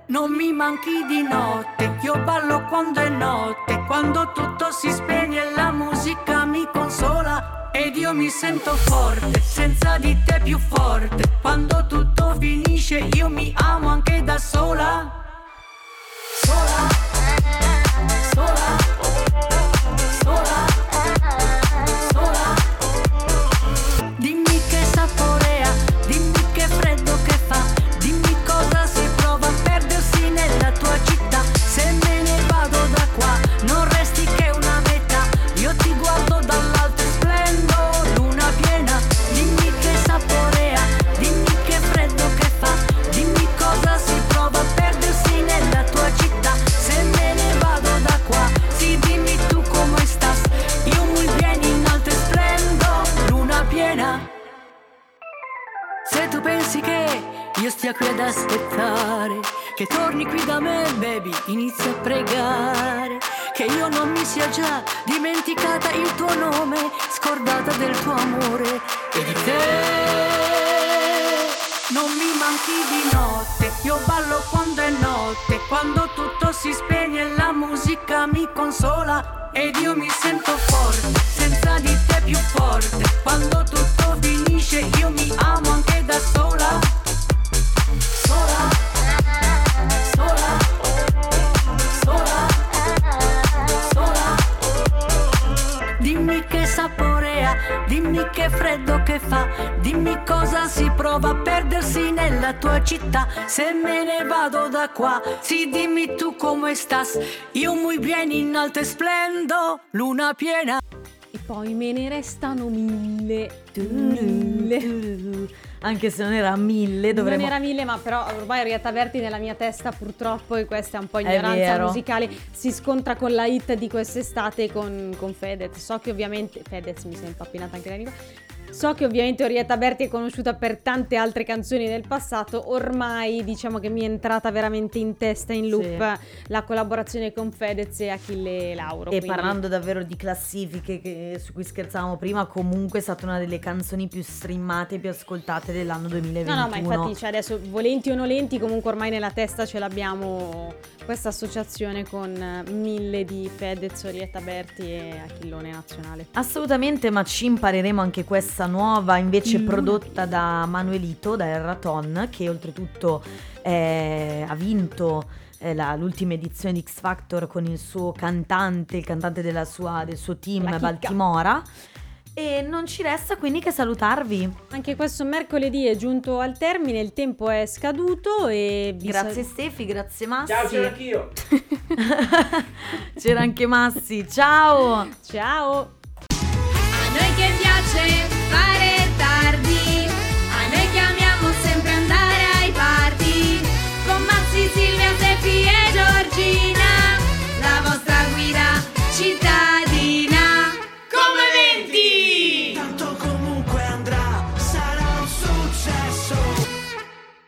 Non 0.08 0.32
mi 0.32 0.52
manchi 0.52 1.06
di 1.08 1.22
notte, 1.22 2.00
io 2.02 2.18
ballo 2.24 2.64
quando 2.64 3.00
è 3.00 3.10
notte, 3.10 3.84
quando 3.86 4.32
tutto 4.34 4.72
si 4.72 4.90
spegne 4.92 5.44
e 5.44 5.52
la 5.56 5.72
musica 5.72 6.46
mi 6.46 6.68
consola. 6.74 7.70
Ed 7.72 7.96
io 7.96 8.12
mi 8.12 8.30
sento 8.30 8.76
forte, 8.76 9.40
senza 9.40 10.00
di 10.00 10.18
te 10.26 10.42
più 10.44 10.58
forte. 10.58 11.30
Quando 11.42 11.86
tutto 11.86 12.36
finisce, 12.40 13.08
io 13.14 13.30
mi 13.30 13.54
amo 13.56 13.90
io 57.88 57.94
stia 57.94 57.94
qui 57.94 58.08
ad 58.08 58.20
aspettare, 58.20 59.40
che 59.74 59.86
torni 59.86 60.26
qui 60.26 60.44
da 60.44 60.60
me, 60.60 60.84
baby, 60.98 61.34
inizia 61.46 61.90
a 61.90 61.94
pregare, 61.94 63.18
che 63.54 63.64
io 63.64 63.88
non 63.88 64.12
mi 64.12 64.26
sia 64.26 64.50
già 64.50 64.84
dimenticata 65.06 65.92
il 65.92 66.14
tuo 66.16 66.34
nome, 66.34 66.92
scordata 67.12 67.72
del 67.78 67.98
tuo 68.02 68.12
amore 68.12 68.82
e 69.14 69.24
di 69.24 69.34
te. 69.46 69.86
Non 71.90 72.12
mi 72.12 72.38
manchi 72.38 72.74
di 72.90 73.10
notte, 73.14 73.72
io 73.84 74.02
ballo 74.06 74.44
quando 74.50 74.82
è 74.82 74.90
notte, 74.90 75.60
quando 75.70 76.10
tutto 76.14 76.52
si 76.52 76.74
spegne 76.74 77.36
la 77.38 77.54
musica 77.54 78.28
mi 78.28 78.50
consola 78.54 79.50
ed 79.54 79.78
io 79.78 79.96
mi 79.96 80.10
sento 80.10 80.58
forte, 80.58 81.20
senza 81.34 81.80
di 81.80 81.96
te 82.06 82.22
più 82.26 82.38
forte, 82.38 83.02
quando 83.24 83.64
tutto 83.64 84.18
finisce 84.20 84.80
io 84.98 85.10
mi 85.10 85.32
amo 85.38 85.72
anche 85.72 86.04
da 86.04 86.20
sola. 86.20 86.97
Se 103.48 103.74
me 103.74 104.04
ne 104.04 104.24
vado 104.24 104.68
da 104.68 104.90
qua, 104.90 105.22
sì 105.40 105.70
dimmi 105.70 106.16
tu 106.16 106.36
come 106.36 106.76
stas. 106.76 107.18
Io 107.54 107.74
muy 107.74 107.98
bien 107.98 108.30
in 108.32 108.56
alto 108.56 108.84
splendo, 108.84 109.80
luna 109.92 110.34
piena. 110.34 110.80
E 111.38 111.40
poi 111.46 111.76
me 111.76 111.92
ne 111.92 112.10
restano 112.10 112.68
mille. 112.68 113.66
Mille. 113.76 115.48
Anche 115.82 116.10
se 116.10 116.24
non 116.24 116.34
era 116.34 116.56
mille, 116.56 117.14
dovremmo... 117.14 117.44
Non 117.44 117.52
era 117.52 117.60
mille, 117.60 117.86
ma 117.86 118.00
però 118.00 118.26
ormai 118.26 118.62
Orietta 118.62 118.92
Berti 118.92 119.20
nella 119.20 119.38
mia 119.38 119.54
testa 119.54 119.92
purtroppo, 119.92 120.56
e 120.56 120.66
questa 120.66 120.98
è 120.98 121.02
un 121.02 121.08
po' 121.08 121.20
ignoranza 121.20 121.80
musicale, 121.80 122.28
si 122.52 122.72
scontra 122.72 123.16
con 123.16 123.36
la 123.36 123.46
hit 123.46 123.74
di 123.74 123.88
quest'estate 123.88 124.72
con, 124.72 125.14
con 125.16 125.36
Fedez. 125.36 125.78
So 125.78 126.00
che 126.00 126.10
ovviamente... 126.10 126.64
Fedez 126.68 127.04
mi 127.04 127.16
è 127.16 127.28
impappinata 127.28 127.76
anche 127.76 127.90
la 127.90 127.96
lingua. 127.96 128.14
So 128.70 128.94
che 128.94 129.06
ovviamente 129.06 129.44
Orietta 129.44 129.76
Berti 129.76 130.04
è 130.04 130.08
conosciuta 130.08 130.54
per 130.54 130.78
tante 130.78 131.16
altre 131.16 131.44
canzoni 131.44 131.88
del 131.88 132.04
passato, 132.08 132.70
ormai 132.72 133.44
diciamo 133.44 133.80
che 133.80 133.90
mi 133.90 134.02
è 134.02 134.04
entrata 134.04 134.52
veramente 134.52 135.00
in 135.00 135.18
testa, 135.18 135.52
in 135.54 135.68
loop, 135.70 136.20
la 136.48 136.64
collaborazione 136.64 137.34
con 137.34 137.52
Fedez 137.52 138.00
e 138.02 138.10
Achille 138.10 138.76
Lauro. 138.76 139.06
E 139.10 139.18
quindi- 139.18 139.28
parlando 139.28 139.68
davvero 139.68 140.04
di 140.04 140.16
classifiche 140.16 141.00
che- 141.00 141.42
su 141.44 141.54
cui 141.54 141.64
scherzavamo 141.64 142.18
prima, 142.18 142.46
comunque 142.46 143.00
è 143.00 143.02
stata 143.02 143.26
una 143.26 143.40
delle 143.40 143.58
canzoni 143.58 144.08
più 144.08 144.22
streamate 144.22 144.96
e 144.96 145.00
più 145.00 145.10
ascoltate 145.10 145.72
dell'anno 145.74 146.08
2021. 146.08 146.56
No, 146.56 146.62
no, 146.62 146.68
ma 146.70 146.78
infatti, 146.78 147.16
cioè, 147.16 147.30
adesso 147.30 147.60
volenti 147.70 148.12
o 148.12 148.16
nolenti, 148.16 148.60
comunque 148.60 148.92
ormai 148.92 149.10
nella 149.10 149.32
testa 149.32 149.66
ce 149.66 149.80
l'abbiamo 149.80 150.74
questa 151.04 151.30
associazione 151.30 152.04
con 152.06 152.64
mille 152.70 153.24
di 153.24 153.50
Fedez, 153.54 154.04
Orietta 154.04 154.40
Berti 154.40 154.84
e 154.84 155.22
Achillone 155.26 155.72
Nazionale. 155.72 156.28
Assolutamente, 156.34 157.10
ma 157.10 157.24
ci 157.24 157.46
impareremo 157.46 158.02
anche 158.02 158.24
questa 158.24 158.57
nuova, 158.66 159.18
invece 159.18 159.60
Mm. 159.60 159.66
prodotta 159.66 160.26
da 160.26 160.66
Manuelito, 160.66 161.36
da 161.36 161.46
Erraton, 161.46 162.28
che 162.32 162.50
oltretutto 162.50 163.22
eh, 163.62 164.46
ha 164.48 164.56
vinto 164.56 165.24
eh, 165.60 165.74
la- 165.74 165.96
l'ultima 165.96 166.34
edizione 166.34 166.72
di 166.74 166.82
X 166.82 167.00
Factor 167.00 167.48
con 167.48 167.66
il 167.66 167.80
suo 167.80 168.12
cantante, 168.12 168.96
il 168.98 169.04
cantante 169.06 169.42
della 169.42 169.66
sua- 169.66 170.04
del 170.06 170.16
suo 170.18 170.38
team. 170.38 170.78
Baltimora. 170.80 171.62
E 172.36 172.62
non 172.62 172.86
ci 172.86 173.02
resta 173.02 173.36
quindi 173.38 173.60
che 173.60 173.72
salutarvi. 173.72 174.48
Anche 174.70 174.96
questo 174.96 175.26
mercoledì 175.26 175.88
è 175.88 175.96
giunto 175.96 176.40
al 176.40 176.56
termine, 176.56 177.00
il 177.00 177.12
tempo 177.14 177.50
è 177.50 177.66
scaduto 177.66 178.48
e 178.48 178.94
vi 178.96 179.08
Grazie 179.08 179.42
sal- 179.42 179.52
Stefi, 179.52 179.86
grazie 179.88 180.28
Massi. 180.28 180.54
Ciao, 180.54 180.68
c'ero 180.68 180.88
anch'io. 180.88 181.30
C'era 183.20 183.40
anche 183.42 183.66
Massi. 183.66 184.28
Ciao. 184.30 185.08
Ciao! 185.26 185.96
A 186.30 187.10
noi 187.10 187.34
che 187.36 187.50
piace 187.60 188.27